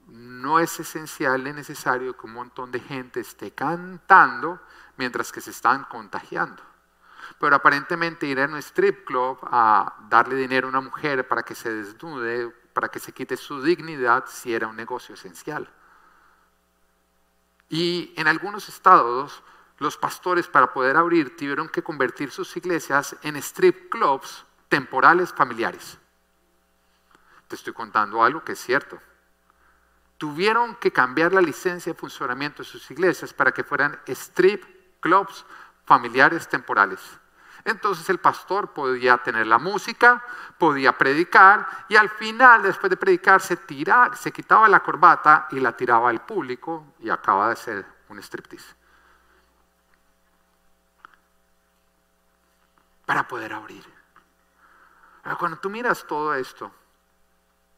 no 0.08 0.58
es 0.58 0.78
esencial 0.78 1.42
ni 1.42 1.54
necesario 1.54 2.14
que 2.14 2.26
un 2.26 2.34
montón 2.34 2.70
de 2.70 2.80
gente 2.80 3.20
esté 3.20 3.52
cantando 3.52 4.60
mientras 4.98 5.32
que 5.32 5.40
se 5.40 5.52
están 5.52 5.84
contagiando. 5.84 6.62
Pero 7.38 7.56
aparentemente 7.56 8.26
ir 8.26 8.38
a 8.40 8.44
un 8.44 8.58
strip 8.58 9.06
club 9.06 9.38
a 9.44 9.96
darle 10.10 10.34
dinero 10.34 10.66
a 10.66 10.68
una 10.68 10.82
mujer 10.82 11.26
para 11.26 11.44
que 11.44 11.54
se 11.54 11.72
desnude, 11.72 12.50
para 12.74 12.90
que 12.90 13.00
se 13.00 13.14
quite 13.14 13.38
su 13.38 13.62
dignidad, 13.62 14.26
si 14.26 14.54
era 14.54 14.66
un 14.66 14.76
negocio 14.76 15.14
esencial. 15.14 15.66
Y 17.70 18.12
en 18.16 18.26
algunos 18.26 18.68
estados, 18.68 19.42
los 19.78 19.96
pastores 19.96 20.48
para 20.48 20.72
poder 20.74 20.96
abrir 20.96 21.36
tuvieron 21.36 21.68
que 21.68 21.82
convertir 21.82 22.32
sus 22.32 22.54
iglesias 22.56 23.16
en 23.22 23.36
strip 23.36 23.88
clubs 23.88 24.44
temporales 24.68 25.32
familiares. 25.32 25.96
Te 27.46 27.54
estoy 27.54 27.72
contando 27.72 28.22
algo 28.22 28.44
que 28.44 28.52
es 28.52 28.60
cierto. 28.60 29.00
Tuvieron 30.18 30.74
que 30.74 30.92
cambiar 30.92 31.32
la 31.32 31.40
licencia 31.40 31.92
de 31.92 31.98
funcionamiento 31.98 32.62
de 32.62 32.68
sus 32.68 32.90
iglesias 32.90 33.32
para 33.32 33.52
que 33.52 33.64
fueran 33.64 33.98
strip 34.06 34.64
clubs 35.00 35.46
familiares 35.84 36.48
temporales. 36.48 37.00
Entonces 37.64 38.08
el 38.08 38.18
pastor 38.18 38.72
podía 38.72 39.18
tener 39.18 39.46
la 39.46 39.58
música, 39.58 40.24
podía 40.58 40.96
predicar 40.96 41.66
y 41.88 41.96
al 41.96 42.08
final, 42.08 42.62
después 42.62 42.90
de 42.90 42.96
predicar, 42.96 43.40
se, 43.40 43.58
se 44.14 44.32
quitaba 44.32 44.68
la 44.68 44.80
corbata 44.80 45.48
y 45.50 45.60
la 45.60 45.76
tiraba 45.76 46.10
al 46.10 46.24
público 46.24 46.94
y 47.00 47.10
acaba 47.10 47.50
de 47.50 47.56
ser 47.56 47.86
un 48.08 48.18
striptease. 48.18 48.80
para 53.10 53.26
poder 53.26 53.52
abrir. 53.52 53.84
Ahora, 55.24 55.34
cuando 55.36 55.58
tú 55.58 55.68
miras 55.68 56.06
todo 56.06 56.32
esto, 56.32 56.70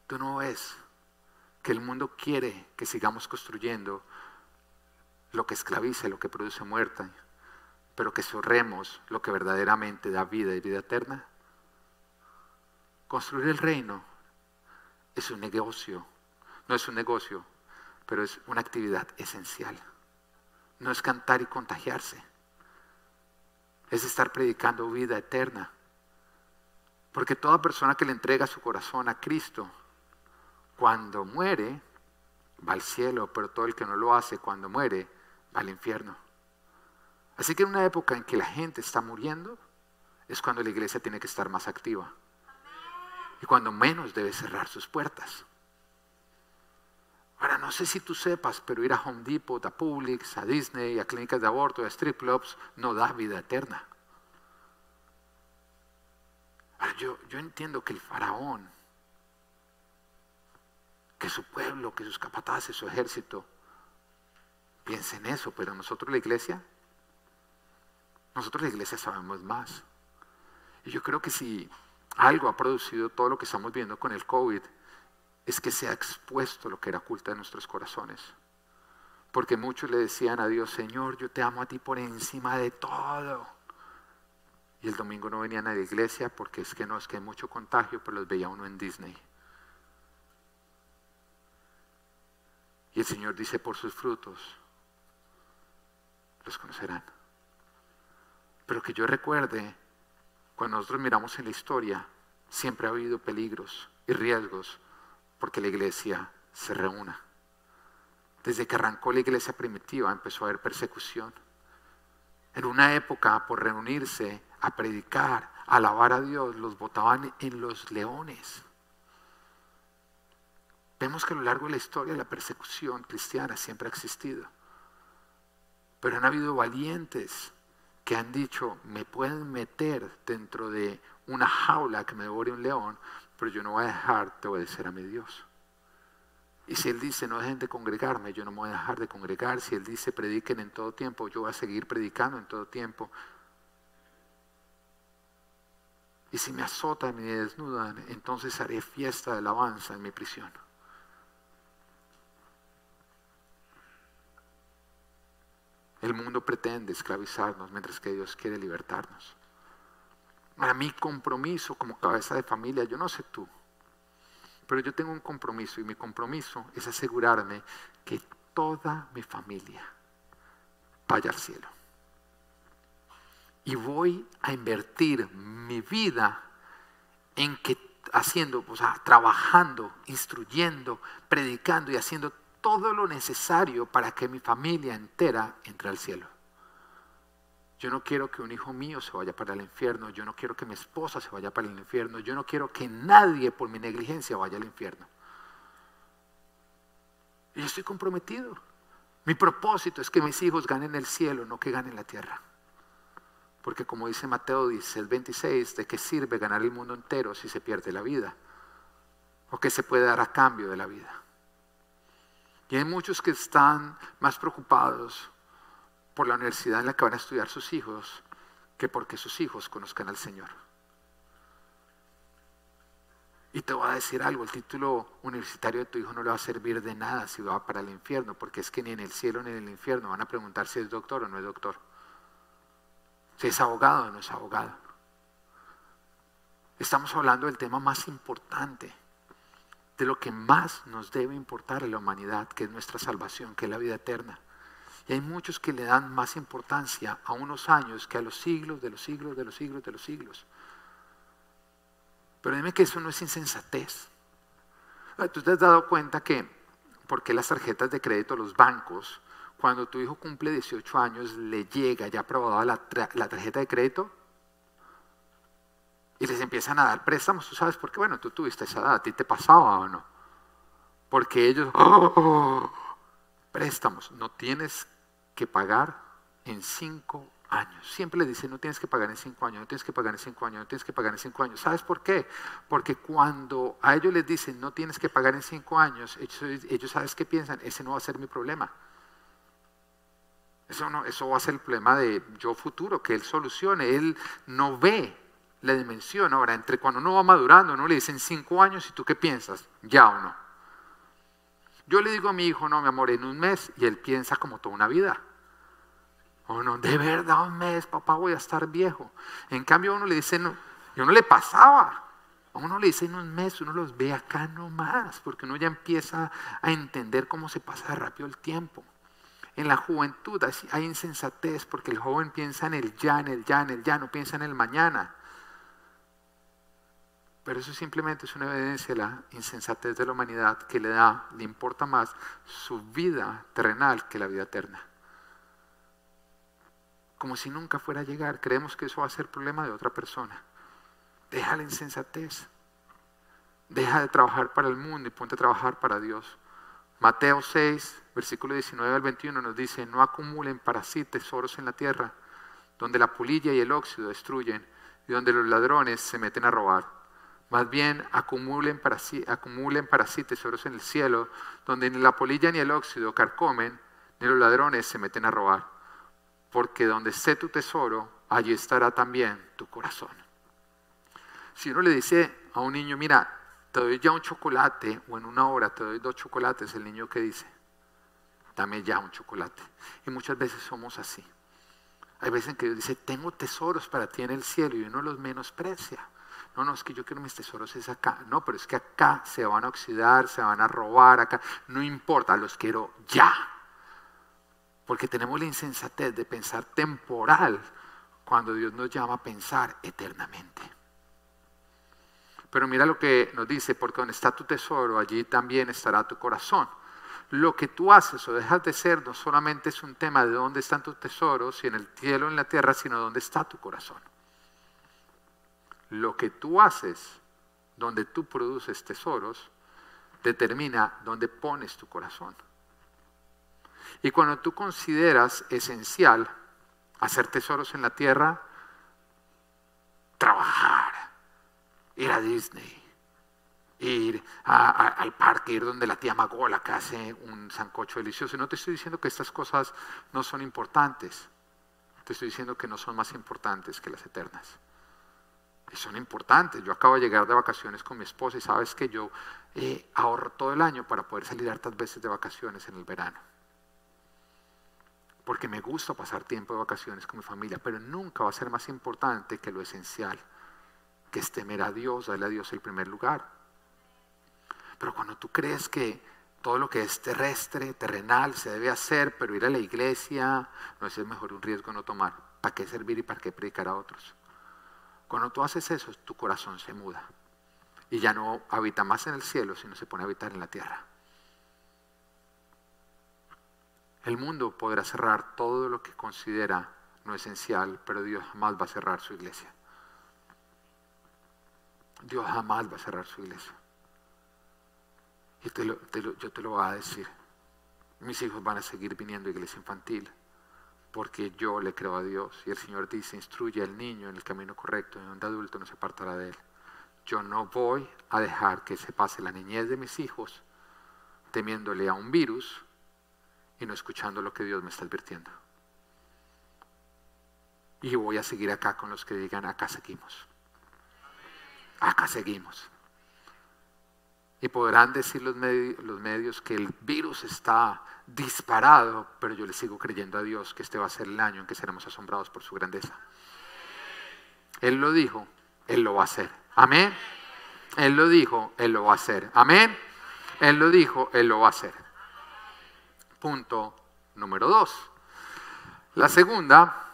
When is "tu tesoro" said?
367.35-368.09, 404.31-404.99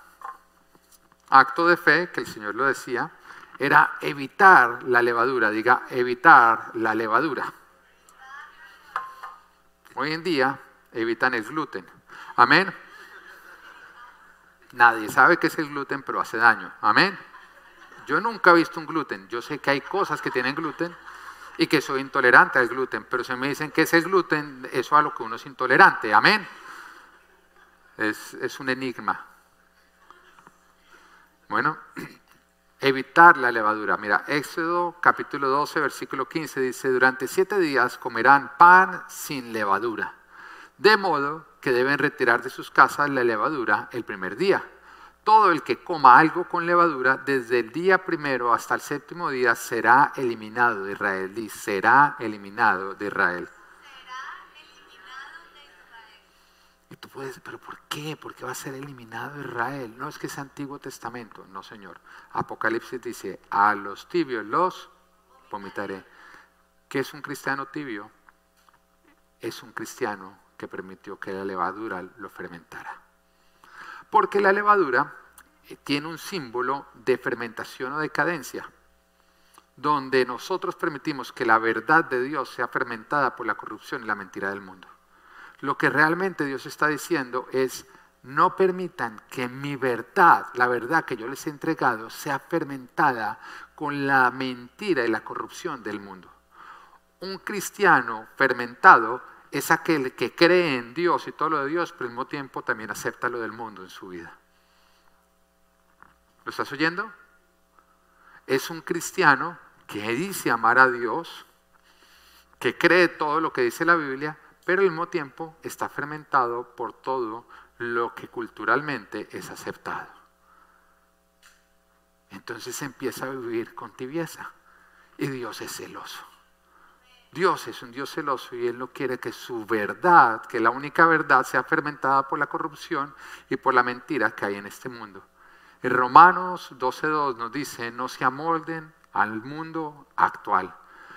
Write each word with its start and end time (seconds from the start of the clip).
acto 1.29 1.67
de 1.67 1.77
fe, 1.77 2.12
que 2.12 2.19
el 2.19 2.27
Señor 2.27 2.53
lo 2.53 2.65
decía, 2.65 3.12
era 3.60 3.98
evitar 4.00 4.84
la 4.84 5.02
levadura, 5.02 5.52
diga, 5.52 5.84
evitar 5.89 6.72
la 6.76 6.95
levadura. 6.95 7.54
Hoy 9.95 10.13
en 10.13 10.24
día 10.24 10.58
evitan 10.93 11.34
el 11.34 11.43
gluten. 11.43 11.86
Amén. 12.38 12.74
Nadie 14.72 15.10
sabe 15.10 15.38
qué 15.38 15.48
es 15.48 15.58
el 15.58 15.67
gluten, 15.67 16.04
pero 16.04 16.22
hace 16.22 16.38
daño. 16.38 16.72
Amén. 16.80 17.17
Yo 18.08 18.22
nunca 18.22 18.52
he 18.52 18.54
visto 18.54 18.80
un 18.80 18.86
gluten. 18.86 19.28
Yo 19.28 19.41
sé 19.41 19.60
que 19.60 19.72
hay 19.72 19.82
cosas 19.82 20.22
que 20.22 20.32
tienen 20.32 20.56
gluten 20.56 20.95
y 21.58 21.67
que 21.67 21.82
soy 21.82 22.00
intolerante 22.00 22.60
al 22.60 22.69
gluten, 22.69 23.04
pero 23.04 23.24
si 23.26 23.34
me 23.36 23.50
dicen 23.50 23.72
que 23.72 23.82
es 23.82 23.93
el 23.93 24.04
gluten, 24.04 24.69
eso 24.72 24.95
a 24.95 25.02
lo 25.02 25.13
que 25.13 25.24
uno 25.24 25.36
es 25.36 25.45
intolerante. 25.45 26.13
Amén. 26.13 26.48
Es, 27.98 28.36
es 28.36 28.58
un 28.62 28.69
enigma. 28.69 29.26
Bueno, 31.50 31.78
evitar 32.79 33.37
la 33.37 33.51
levadura. 33.51 33.97
Mira, 33.97 34.23
Éxodo 34.27 34.95
capítulo 35.01 35.49
12, 35.49 35.79
versículo 35.79 36.27
15 36.27 36.59
dice, 36.61 36.89
durante 36.89 37.27
siete 37.27 37.59
días 37.59 37.97
comerán 37.97 38.53
pan 38.57 39.03
sin 39.07 39.51
levadura, 39.51 40.13
de 40.77 40.95
modo 40.97 41.45
que 41.61 41.71
deben 41.71 41.97
retirar 41.97 42.41
de 42.41 42.49
sus 42.49 42.71
casas 42.71 43.09
la 43.09 43.23
levadura 43.23 43.89
el 43.91 44.03
primer 44.03 44.37
día. 44.37 44.63
todo 45.23 45.51
el 45.51 45.61
que 45.61 45.77
coma 45.77 46.17
algo 46.17 46.45
con 46.45 46.65
levadura, 46.65 47.17
desde 47.17 47.59
el 47.59 47.71
día 47.71 48.03
primero 48.03 48.51
hasta 48.51 48.73
el 48.73 48.81
séptimo 48.81 49.29
día, 49.29 49.53
será 49.53 50.11
eliminado 50.15 50.83
de 50.85 50.93
Israel. 50.93 51.35
Dice, 51.35 51.59
será 51.59 52.15
eliminado 52.19 52.95
de 52.95 53.05
Israel. 53.05 53.47
Y 56.89 56.95
pero 57.43 57.60
¿por 57.60 57.79
qué? 57.82 58.17
¿Por 58.17 58.34
qué 58.36 58.45
va 58.45 58.51
a 58.51 58.55
ser 58.55 58.73
eliminado 58.73 59.39
Israel? 59.41 59.93
No 59.97 60.08
es 60.08 60.17
que 60.17 60.27
es 60.27 60.38
Antiguo 60.38 60.79
Testamento, 60.79 61.45
no 61.51 61.63
Señor. 61.63 61.99
Apocalipsis 62.32 63.01
dice, 63.01 63.39
a 63.49 63.75
los 63.75 64.08
tibios 64.08 64.45
los 64.45 64.89
vomitaré. 65.51 66.05
¿Qué 66.88 66.99
es 66.99 67.13
un 67.13 67.21
cristiano 67.21 67.67
tibio? 67.67 68.10
Es 69.39 69.63
un 69.63 69.71
cristiano 69.71 70.38
que 70.58 70.67
permitió 70.67 71.19
que 71.19 71.32
la 71.32 71.45
levadura 71.45 72.03
lo 72.17 72.29
fermentara. 72.29 73.01
Porque 74.10 74.39
la 74.41 74.51
levadura 74.51 75.15
eh, 75.67 75.77
tiene 75.84 76.08
un 76.08 76.17
símbolo 76.17 76.88
de 76.93 77.17
fermentación 77.17 77.93
o 77.93 77.99
decadencia, 77.99 78.69
donde 79.75 80.25
nosotros 80.25 80.75
permitimos 80.75 81.32
que 81.32 81.45
la 81.45 81.60
verdad 81.60 82.05
de 82.05 82.21
Dios 82.21 82.49
sea 82.49 82.67
fermentada 82.67 83.36
por 83.36 83.45
la 83.45 83.55
corrupción 83.55 84.03
y 84.03 84.08
la 84.08 84.15
mentira 84.15 84.49
del 84.49 84.62
mundo. 84.62 84.88
Lo 85.62 85.78
que 85.78 85.89
realmente 85.89 86.45
Dios 86.45 86.65
está 86.65 86.88
diciendo 86.88 87.48
es, 87.52 87.86
no 88.24 88.56
permitan 88.56 89.22
que 89.30 89.48
mi 89.48 89.76
verdad, 89.76 90.48
la 90.54 90.67
verdad 90.67 91.06
que 91.06 91.17
yo 91.17 91.28
les 91.28 91.45
he 91.48 91.50
entregado, 91.50 92.10
sea 92.10 92.39
fermentada 92.39 93.39
con 93.76 94.08
la 94.08 94.30
mentira 94.32 95.06
y 95.06 95.10
la 95.10 95.24
corrupción 95.24 95.84
del 95.84 96.00
mundo. 96.00 96.30
Un 97.22 97.39
cristiano 97.39 98.28
fermentado 98.36 99.22
es 99.52 99.72
aquel 99.72 100.13
que 100.15 100.36
cree 100.36 100.78
en 100.78 100.93
Dios 100.93 101.28
y 101.28 101.32
todo 101.32 101.50
lo 101.50 101.63
de 101.63 101.69
Dios, 101.69 101.91
pero 101.91 102.06
al 102.06 102.12
mismo 102.12 102.28
tiempo 102.28 102.62
también 102.62 102.91
acepta 102.91 103.30
lo 103.30 103.39
del 103.39 103.52
mundo 103.52 103.84
en 103.84 103.89
su 103.89 104.10
vida. 104.10 104.34
¿Lo 106.45 106.52
estás 106.52 106.72
oyendo? 106.72 107.12
Es 108.48 108.69
un 108.69 108.82
cristiano 108.82 109.58
que 109.88 110.08
dice 110.10 110.52
amar 110.52 110.80
a 110.80 110.89
Dios, 110.89 111.45
que 112.60 112.78
cree 112.78 113.08
todo 113.08 113.39
lo 113.39 113.52
que 113.54 113.62
dice 113.62 113.86
la 113.86 113.95
Biblia, 113.95 114.38
pero 114.69 114.84
al 114.84 114.89
mismo 114.89 115.08
tiempo 115.08 115.55
está 115.63 115.89
fermentado 115.89 116.75
por 116.75 116.93
todo 116.93 117.47
lo 117.79 118.13
que 118.13 118.27
culturalmente 118.27 119.27
es 119.32 119.49
aceptado. 119.49 120.08
Entonces 122.29 122.79
empieza 122.84 123.25
a 123.25 123.32
vivir 123.32 123.73
con 123.73 123.95
tibieza 123.95 124.51
y 125.17 125.25
Dios 125.25 125.60
es 125.62 125.71
celoso. 125.71 126.23
Dios 127.32 127.67
es 127.67 127.82
un 127.82 127.89
Dios 127.89 128.12
celoso 128.12 128.55
y 128.55 128.67
Él 128.67 128.77
no 128.77 128.93
quiere 128.93 129.17
que 129.17 129.32
su 129.32 129.65
verdad, 129.65 130.45
que 130.45 130.60
la 130.60 130.69
única 130.69 131.08
verdad, 131.08 131.43
sea 131.47 131.63
fermentada 131.63 132.27
por 132.27 132.38
la 132.38 132.45
corrupción 132.45 133.15
y 133.49 133.58
por 133.58 133.73
la 133.73 133.82
mentira 133.82 134.36
que 134.36 134.45
hay 134.45 134.53
en 134.58 134.67
este 134.67 134.88
mundo. 134.88 135.25
En 135.82 135.89
Romanos 135.89 136.75
12.2 136.77 137.38
nos 137.38 137.51
dice, 137.51 137.89
no 137.89 138.08
se 138.08 138.23
amolden 138.23 138.93
al 139.13 139.41
mundo 139.41 140.05
actual, 140.15 140.75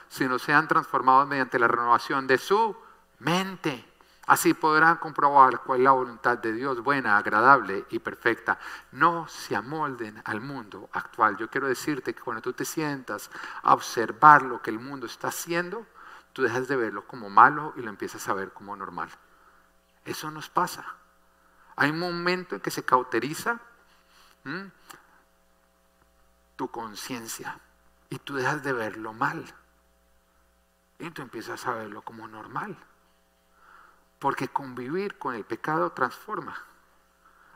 sino 0.08 0.38
sean 0.38 0.66
transformados 0.68 1.28
mediante 1.28 1.58
la 1.58 1.68
renovación 1.68 2.26
de 2.26 2.38
su 2.38 2.74
mente. 3.22 3.88
Así 4.26 4.54
podrán 4.54 4.98
comprobar 4.98 5.62
cuál 5.62 5.80
es 5.80 5.84
la 5.84 5.90
voluntad 5.90 6.38
de 6.38 6.52
Dios 6.52 6.80
buena, 6.80 7.16
agradable 7.16 7.86
y 7.90 7.98
perfecta. 7.98 8.58
No 8.92 9.26
se 9.26 9.56
amolden 9.56 10.22
al 10.24 10.40
mundo 10.40 10.88
actual. 10.92 11.36
Yo 11.36 11.50
quiero 11.50 11.66
decirte 11.66 12.14
que 12.14 12.22
cuando 12.22 12.40
tú 12.40 12.52
te 12.52 12.64
sientas 12.64 13.30
a 13.62 13.74
observar 13.74 14.42
lo 14.42 14.62
que 14.62 14.70
el 14.70 14.78
mundo 14.78 15.06
está 15.06 15.28
haciendo, 15.28 15.86
tú 16.32 16.42
dejas 16.42 16.68
de 16.68 16.76
verlo 16.76 17.06
como 17.06 17.30
malo 17.30 17.72
y 17.76 17.82
lo 17.82 17.90
empiezas 17.90 18.28
a 18.28 18.34
ver 18.34 18.52
como 18.52 18.76
normal. 18.76 19.10
Eso 20.04 20.30
nos 20.30 20.48
pasa. 20.48 20.84
Hay 21.76 21.90
un 21.90 21.98
momento 21.98 22.54
en 22.54 22.60
que 22.60 22.70
se 22.70 22.84
cauteriza 22.84 23.60
tu 26.56 26.70
conciencia 26.70 27.58
y 28.08 28.18
tú 28.18 28.36
dejas 28.36 28.62
de 28.62 28.72
verlo 28.72 29.12
mal. 29.12 29.44
Y 31.00 31.10
tú 31.10 31.22
empiezas 31.22 31.66
a 31.66 31.72
verlo 31.72 32.02
como 32.02 32.28
normal. 32.28 32.76
Porque 34.22 34.46
convivir 34.46 35.18
con 35.18 35.34
el 35.34 35.42
pecado 35.42 35.90
transforma. 35.90 36.56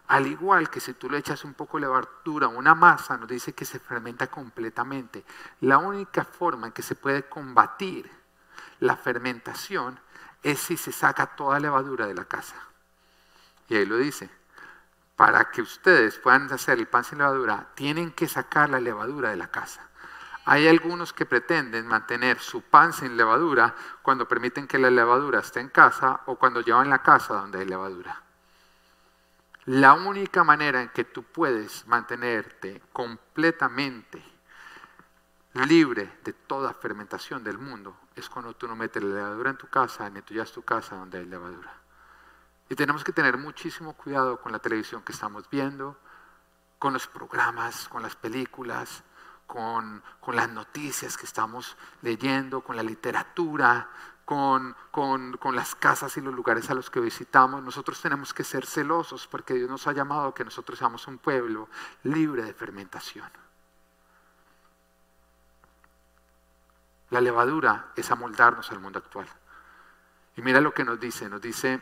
Al 0.08 0.26
igual 0.26 0.68
que 0.68 0.80
si 0.80 0.94
tú 0.94 1.08
le 1.08 1.18
echas 1.18 1.44
un 1.44 1.54
poco 1.54 1.76
de 1.76 1.82
levadura 1.82 2.46
a 2.46 2.50
una 2.50 2.74
masa, 2.74 3.16
nos 3.16 3.28
dice 3.28 3.52
que 3.52 3.64
se 3.64 3.78
fermenta 3.78 4.26
completamente. 4.26 5.24
La 5.60 5.78
única 5.78 6.24
forma 6.24 6.66
en 6.66 6.72
que 6.72 6.82
se 6.82 6.96
puede 6.96 7.28
combatir 7.28 8.10
la 8.80 8.96
fermentación 8.96 10.00
es 10.42 10.58
si 10.58 10.76
se 10.76 10.90
saca 10.90 11.36
toda 11.36 11.60
levadura 11.60 12.08
de 12.08 12.14
la 12.14 12.24
casa. 12.24 12.56
Y 13.68 13.76
ahí 13.76 13.86
lo 13.86 13.98
dice. 13.98 14.28
Para 15.14 15.52
que 15.52 15.62
ustedes 15.62 16.18
puedan 16.18 16.52
hacer 16.52 16.80
el 16.80 16.88
pan 16.88 17.04
sin 17.04 17.18
levadura, 17.18 17.68
tienen 17.76 18.10
que 18.10 18.26
sacar 18.26 18.70
la 18.70 18.80
levadura 18.80 19.30
de 19.30 19.36
la 19.36 19.52
casa. 19.52 19.88
Hay 20.48 20.68
algunos 20.68 21.12
que 21.12 21.26
pretenden 21.26 21.88
mantener 21.88 22.38
su 22.38 22.62
pan 22.62 22.92
sin 22.92 23.16
levadura 23.16 23.74
cuando 24.00 24.28
permiten 24.28 24.68
que 24.68 24.78
la 24.78 24.90
levadura 24.90 25.40
esté 25.40 25.58
en 25.58 25.70
casa 25.70 26.20
o 26.26 26.36
cuando 26.36 26.60
llevan 26.60 26.88
la 26.88 27.02
casa 27.02 27.34
donde 27.34 27.58
hay 27.58 27.66
levadura. 27.66 28.22
La 29.64 29.94
única 29.94 30.44
manera 30.44 30.80
en 30.80 30.90
que 30.90 31.02
tú 31.02 31.24
puedes 31.24 31.84
mantenerte 31.88 32.80
completamente 32.92 34.22
libre 35.54 36.12
de 36.22 36.32
toda 36.32 36.72
fermentación 36.74 37.42
del 37.42 37.58
mundo 37.58 37.96
es 38.14 38.28
cuando 38.28 38.54
tú 38.54 38.68
no 38.68 38.76
metes 38.76 39.02
la 39.02 39.16
levadura 39.16 39.50
en 39.50 39.58
tu 39.58 39.66
casa 39.66 40.08
ni 40.10 40.22
tú 40.22 40.34
ya 40.34 40.44
tu 40.44 40.62
casa 40.62 40.94
donde 40.94 41.18
hay 41.18 41.26
levadura. 41.26 41.74
Y 42.68 42.76
tenemos 42.76 43.02
que 43.02 43.10
tener 43.10 43.36
muchísimo 43.36 43.94
cuidado 43.94 44.40
con 44.40 44.52
la 44.52 44.60
televisión 44.60 45.02
que 45.02 45.10
estamos 45.10 45.50
viendo, 45.50 45.98
con 46.78 46.92
los 46.92 47.08
programas, 47.08 47.88
con 47.88 48.02
las 48.02 48.14
películas, 48.14 49.02
con, 49.46 50.02
las 50.28 50.48
noticias 50.50 51.16
que 51.16 51.26
estamos 51.26 51.76
leyendo, 52.02 52.60
con 52.60 52.76
la 52.76 52.82
literatura, 52.82 53.88
con, 54.24 54.74
las 55.52 55.74
casas 55.74 56.16
y 56.16 56.20
los 56.20 56.34
lugares 56.34 56.68
a 56.70 56.74
los 56.74 56.90
que 56.90 57.00
visitamos. 57.00 57.62
Nosotros 57.62 58.00
tenemos 58.00 58.34
que 58.34 58.44
ser 58.44 58.66
celosos 58.66 59.26
porque 59.26 59.54
Dios 59.54 59.70
nos 59.70 59.86
ha 59.86 59.92
llamado 59.92 60.28
a 60.28 60.34
que 60.34 60.44
nosotros 60.44 60.78
seamos 60.78 61.06
un 61.06 61.18
pueblo 61.18 61.68
libre 62.02 62.42
de 62.42 62.52
fermentación. 62.52 63.30
La 67.10 67.20
levadura 67.20 67.92
es 67.94 68.10
amoldarnos 68.10 68.70
al 68.72 68.80
mundo 68.80 68.98
actual. 68.98 69.28
Y 70.36 70.42
mira 70.42 70.60
lo 70.60 70.74
que 70.74 70.84
nos 70.84 70.98
dice, 70.98 71.28
nos 71.28 71.40
dice, 71.40 71.80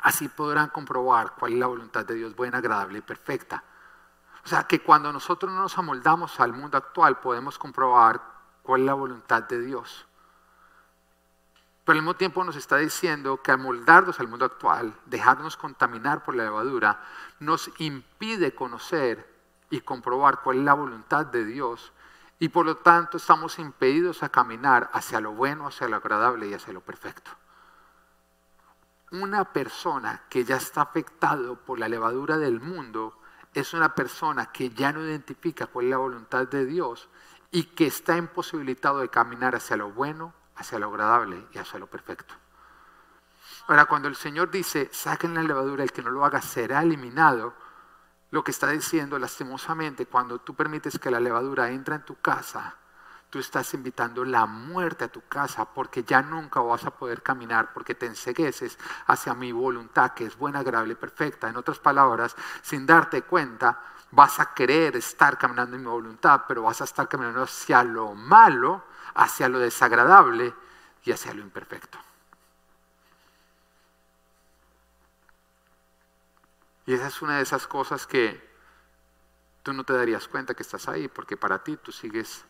así 0.00 0.28
podrán 0.28 0.70
comprobar 0.70 1.34
cuál 1.38 1.52
es 1.52 1.58
la 1.58 1.66
voluntad 1.66 2.06
de 2.06 2.14
Dios 2.14 2.34
buena, 2.34 2.58
agradable 2.58 2.98
y 2.98 3.02
perfecta. 3.02 3.62
O 4.44 4.48
sea, 4.48 4.64
que 4.64 4.80
cuando 4.80 5.12
nosotros 5.12 5.52
no 5.52 5.60
nos 5.60 5.78
amoldamos 5.78 6.40
al 6.40 6.52
mundo 6.52 6.76
actual 6.76 7.20
podemos 7.20 7.58
comprobar 7.58 8.20
cuál 8.62 8.80
es 8.80 8.86
la 8.86 8.94
voluntad 8.94 9.44
de 9.44 9.60
Dios. 9.60 10.06
Pero 11.84 11.98
al 11.98 12.02
mismo 12.02 12.14
tiempo 12.14 12.44
nos 12.44 12.56
está 12.56 12.76
diciendo 12.76 13.42
que 13.42 13.50
amoldarnos 13.50 14.20
al 14.20 14.28
mundo 14.28 14.44
actual, 14.44 14.94
dejarnos 15.06 15.56
contaminar 15.56 16.22
por 16.22 16.36
la 16.36 16.44
levadura, 16.44 17.02
nos 17.40 17.70
impide 17.78 18.54
conocer 18.54 19.32
y 19.70 19.80
comprobar 19.80 20.40
cuál 20.42 20.58
es 20.58 20.64
la 20.64 20.74
voluntad 20.74 21.26
de 21.26 21.44
Dios 21.44 21.92
y 22.38 22.48
por 22.48 22.66
lo 22.66 22.76
tanto 22.76 23.18
estamos 23.18 23.58
impedidos 23.58 24.22
a 24.22 24.28
caminar 24.28 24.90
hacia 24.92 25.20
lo 25.20 25.32
bueno, 25.32 25.68
hacia 25.68 25.88
lo 25.88 25.96
agradable 25.96 26.48
y 26.48 26.54
hacia 26.54 26.72
lo 26.72 26.80
perfecto. 26.80 27.30
Una 29.12 29.44
persona 29.52 30.22
que 30.28 30.44
ya 30.44 30.56
está 30.56 30.82
afectado 30.82 31.56
por 31.56 31.78
la 31.78 31.88
levadura 31.88 32.38
del 32.38 32.60
mundo 32.60 33.16
es 33.54 33.74
una 33.74 33.94
persona 33.94 34.46
que 34.46 34.70
ya 34.70 34.92
no 34.92 35.04
identifica 35.04 35.66
cuál 35.66 35.86
es 35.86 35.90
la 35.90 35.98
voluntad 35.98 36.46
de 36.48 36.64
Dios 36.64 37.08
y 37.50 37.64
que 37.64 37.86
está 37.86 38.16
imposibilitado 38.16 39.00
de 39.00 39.08
caminar 39.08 39.54
hacia 39.54 39.76
lo 39.76 39.90
bueno, 39.90 40.32
hacia 40.56 40.78
lo 40.78 40.88
agradable 40.88 41.46
y 41.52 41.58
hacia 41.58 41.78
lo 41.78 41.86
perfecto. 41.86 42.34
Ahora, 43.68 43.84
cuando 43.84 44.08
el 44.08 44.16
Señor 44.16 44.50
dice, 44.50 44.88
saquen 44.92 45.34
la 45.34 45.42
levadura, 45.42 45.84
el 45.84 45.92
que 45.92 46.02
no 46.02 46.10
lo 46.10 46.24
haga 46.24 46.40
será 46.40 46.82
eliminado, 46.82 47.54
lo 48.30 48.42
que 48.42 48.50
está 48.50 48.68
diciendo 48.68 49.18
lastimosamente, 49.18 50.06
cuando 50.06 50.38
tú 50.40 50.54
permites 50.54 50.98
que 50.98 51.10
la 51.10 51.20
levadura 51.20 51.70
entre 51.70 51.96
en 51.96 52.04
tu 52.04 52.20
casa, 52.20 52.76
tú 53.32 53.38
estás 53.38 53.72
invitando 53.72 54.26
la 54.26 54.44
muerte 54.44 55.04
a 55.04 55.08
tu 55.08 55.22
casa 55.26 55.64
porque 55.64 56.04
ya 56.04 56.20
nunca 56.20 56.60
vas 56.60 56.84
a 56.84 56.90
poder 56.90 57.22
caminar 57.22 57.72
porque 57.72 57.94
te 57.94 58.04
ensegueces 58.04 58.78
hacia 59.06 59.32
mi 59.32 59.52
voluntad 59.52 60.12
que 60.12 60.26
es 60.26 60.36
buena, 60.36 60.58
agradable 60.58 60.92
y 60.92 60.96
perfecta. 60.96 61.48
En 61.48 61.56
otras 61.56 61.78
palabras, 61.78 62.36
sin 62.60 62.84
darte 62.84 63.22
cuenta, 63.22 63.80
vas 64.10 64.38
a 64.38 64.52
querer 64.52 64.96
estar 64.96 65.38
caminando 65.38 65.76
en 65.76 65.82
mi 65.82 65.88
voluntad, 65.88 66.42
pero 66.46 66.64
vas 66.64 66.82
a 66.82 66.84
estar 66.84 67.08
caminando 67.08 67.44
hacia 67.44 67.82
lo 67.82 68.12
malo, 68.12 68.84
hacia 69.14 69.48
lo 69.48 69.60
desagradable 69.60 70.52
y 71.02 71.12
hacia 71.12 71.32
lo 71.32 71.40
imperfecto. 71.40 71.98
Y 76.84 76.92
esa 76.92 77.06
es 77.06 77.22
una 77.22 77.38
de 77.38 77.44
esas 77.44 77.66
cosas 77.66 78.06
que 78.06 78.46
tú 79.62 79.72
no 79.72 79.84
te 79.84 79.94
darías 79.94 80.28
cuenta 80.28 80.52
que 80.52 80.64
estás 80.64 80.86
ahí, 80.86 81.08
porque 81.08 81.38
para 81.38 81.64
ti 81.64 81.78
tú 81.78 81.92
sigues 81.92 82.44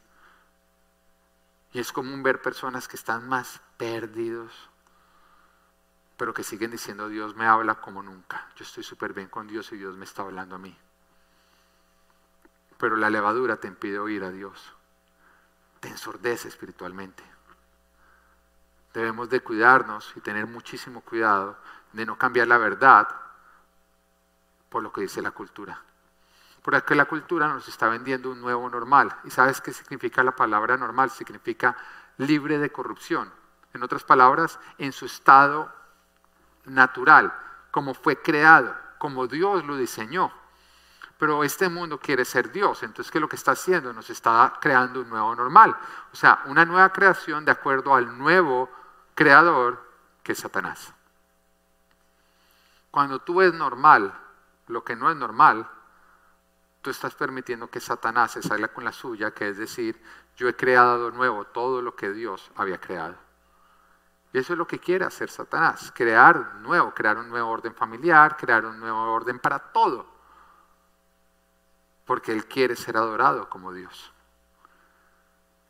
y 1.72 1.80
es 1.80 1.92
común 1.92 2.22
ver 2.22 2.42
personas 2.42 2.86
que 2.86 2.96
están 2.96 3.28
más 3.28 3.60
perdidos, 3.78 4.52
pero 6.16 6.34
que 6.34 6.44
siguen 6.44 6.70
diciendo 6.70 7.08
Dios 7.08 7.34
me 7.34 7.46
habla 7.46 7.76
como 7.76 8.02
nunca. 8.02 8.48
Yo 8.56 8.64
estoy 8.64 8.84
súper 8.84 9.12
bien 9.14 9.28
con 9.28 9.46
Dios 9.48 9.72
y 9.72 9.76
Dios 9.76 9.96
me 9.96 10.04
está 10.04 10.22
hablando 10.22 10.56
a 10.56 10.58
mí. 10.58 10.76
pero 12.78 12.96
la 12.96 13.10
levadura 13.10 13.58
te 13.58 13.68
impide 13.68 14.00
oír 14.00 14.24
a 14.24 14.32
Dios. 14.32 14.74
Te 15.78 15.88
ensordece 15.88 16.48
espiritualmente. 16.48 17.22
Debemos 18.92 19.30
de 19.30 19.40
cuidarnos 19.40 20.12
y 20.16 20.20
tener 20.20 20.48
muchísimo 20.48 21.00
cuidado 21.02 21.56
de 21.92 22.04
no 22.04 22.18
cambiar 22.18 22.48
la 22.48 22.58
verdad 22.58 23.08
por 24.68 24.82
lo 24.82 24.92
que 24.92 25.02
dice 25.02 25.22
la 25.22 25.30
cultura. 25.30 25.80
Porque 26.62 26.94
la 26.94 27.06
cultura 27.06 27.48
nos 27.48 27.66
está 27.68 27.88
vendiendo 27.88 28.30
un 28.30 28.40
nuevo 28.40 28.68
normal. 28.70 29.14
¿Y 29.24 29.30
sabes 29.30 29.60
qué 29.60 29.72
significa 29.72 30.22
la 30.22 30.32
palabra 30.32 30.76
normal? 30.76 31.10
Significa 31.10 31.76
libre 32.18 32.58
de 32.58 32.70
corrupción. 32.70 33.32
En 33.74 33.82
otras 33.82 34.04
palabras, 34.04 34.58
en 34.78 34.92
su 34.92 35.06
estado 35.06 35.72
natural, 36.66 37.34
como 37.70 37.94
fue 37.94 38.20
creado, 38.20 38.76
como 38.98 39.26
Dios 39.26 39.64
lo 39.64 39.76
diseñó. 39.76 40.32
Pero 41.18 41.44
este 41.44 41.68
mundo 41.68 41.98
quiere 41.98 42.24
ser 42.24 42.50
Dios, 42.50 42.82
entonces 42.82 43.10
¿qué 43.10 43.18
es 43.18 43.22
lo 43.22 43.28
que 43.28 43.36
está 43.36 43.52
haciendo? 43.52 43.92
Nos 43.92 44.10
está 44.10 44.54
creando 44.60 45.00
un 45.00 45.08
nuevo 45.08 45.34
normal. 45.34 45.76
O 46.12 46.16
sea, 46.16 46.42
una 46.46 46.64
nueva 46.64 46.92
creación 46.92 47.44
de 47.44 47.52
acuerdo 47.52 47.94
al 47.94 48.18
nuevo 48.18 48.68
creador 49.14 49.88
que 50.22 50.32
es 50.32 50.38
Satanás. 50.38 50.92
Cuando 52.90 53.20
tú 53.20 53.36
ves 53.36 53.54
normal 53.54 54.12
lo 54.66 54.84
que 54.84 54.96
no 54.96 55.10
es 55.10 55.16
normal, 55.16 55.68
tú 56.82 56.90
estás 56.90 57.14
permitiendo 57.14 57.70
que 57.70 57.80
Satanás 57.80 58.32
se 58.32 58.42
salga 58.42 58.68
con 58.68 58.84
la 58.84 58.92
suya, 58.92 59.30
que 59.30 59.48
es 59.48 59.56
decir, 59.56 60.02
yo 60.36 60.48
he 60.48 60.56
creado 60.56 61.10
nuevo 61.12 61.44
todo 61.46 61.80
lo 61.80 61.94
que 61.94 62.10
Dios 62.10 62.50
había 62.56 62.80
creado. 62.80 63.16
Y 64.32 64.38
eso 64.38 64.54
es 64.54 64.58
lo 64.58 64.66
que 64.66 64.80
quiere 64.80 65.04
hacer 65.04 65.30
Satanás, 65.30 65.92
crear 65.94 66.56
nuevo, 66.56 66.92
crear 66.92 67.18
un 67.18 67.28
nuevo 67.28 67.48
orden 67.48 67.74
familiar, 67.74 68.36
crear 68.36 68.64
un 68.66 68.80
nuevo 68.80 69.00
orden 69.12 69.38
para 69.38 69.58
todo. 69.58 70.06
Porque 72.04 72.32
Él 72.32 72.46
quiere 72.46 72.74
ser 72.74 72.96
adorado 72.96 73.48
como 73.48 73.72
Dios. 73.72 74.12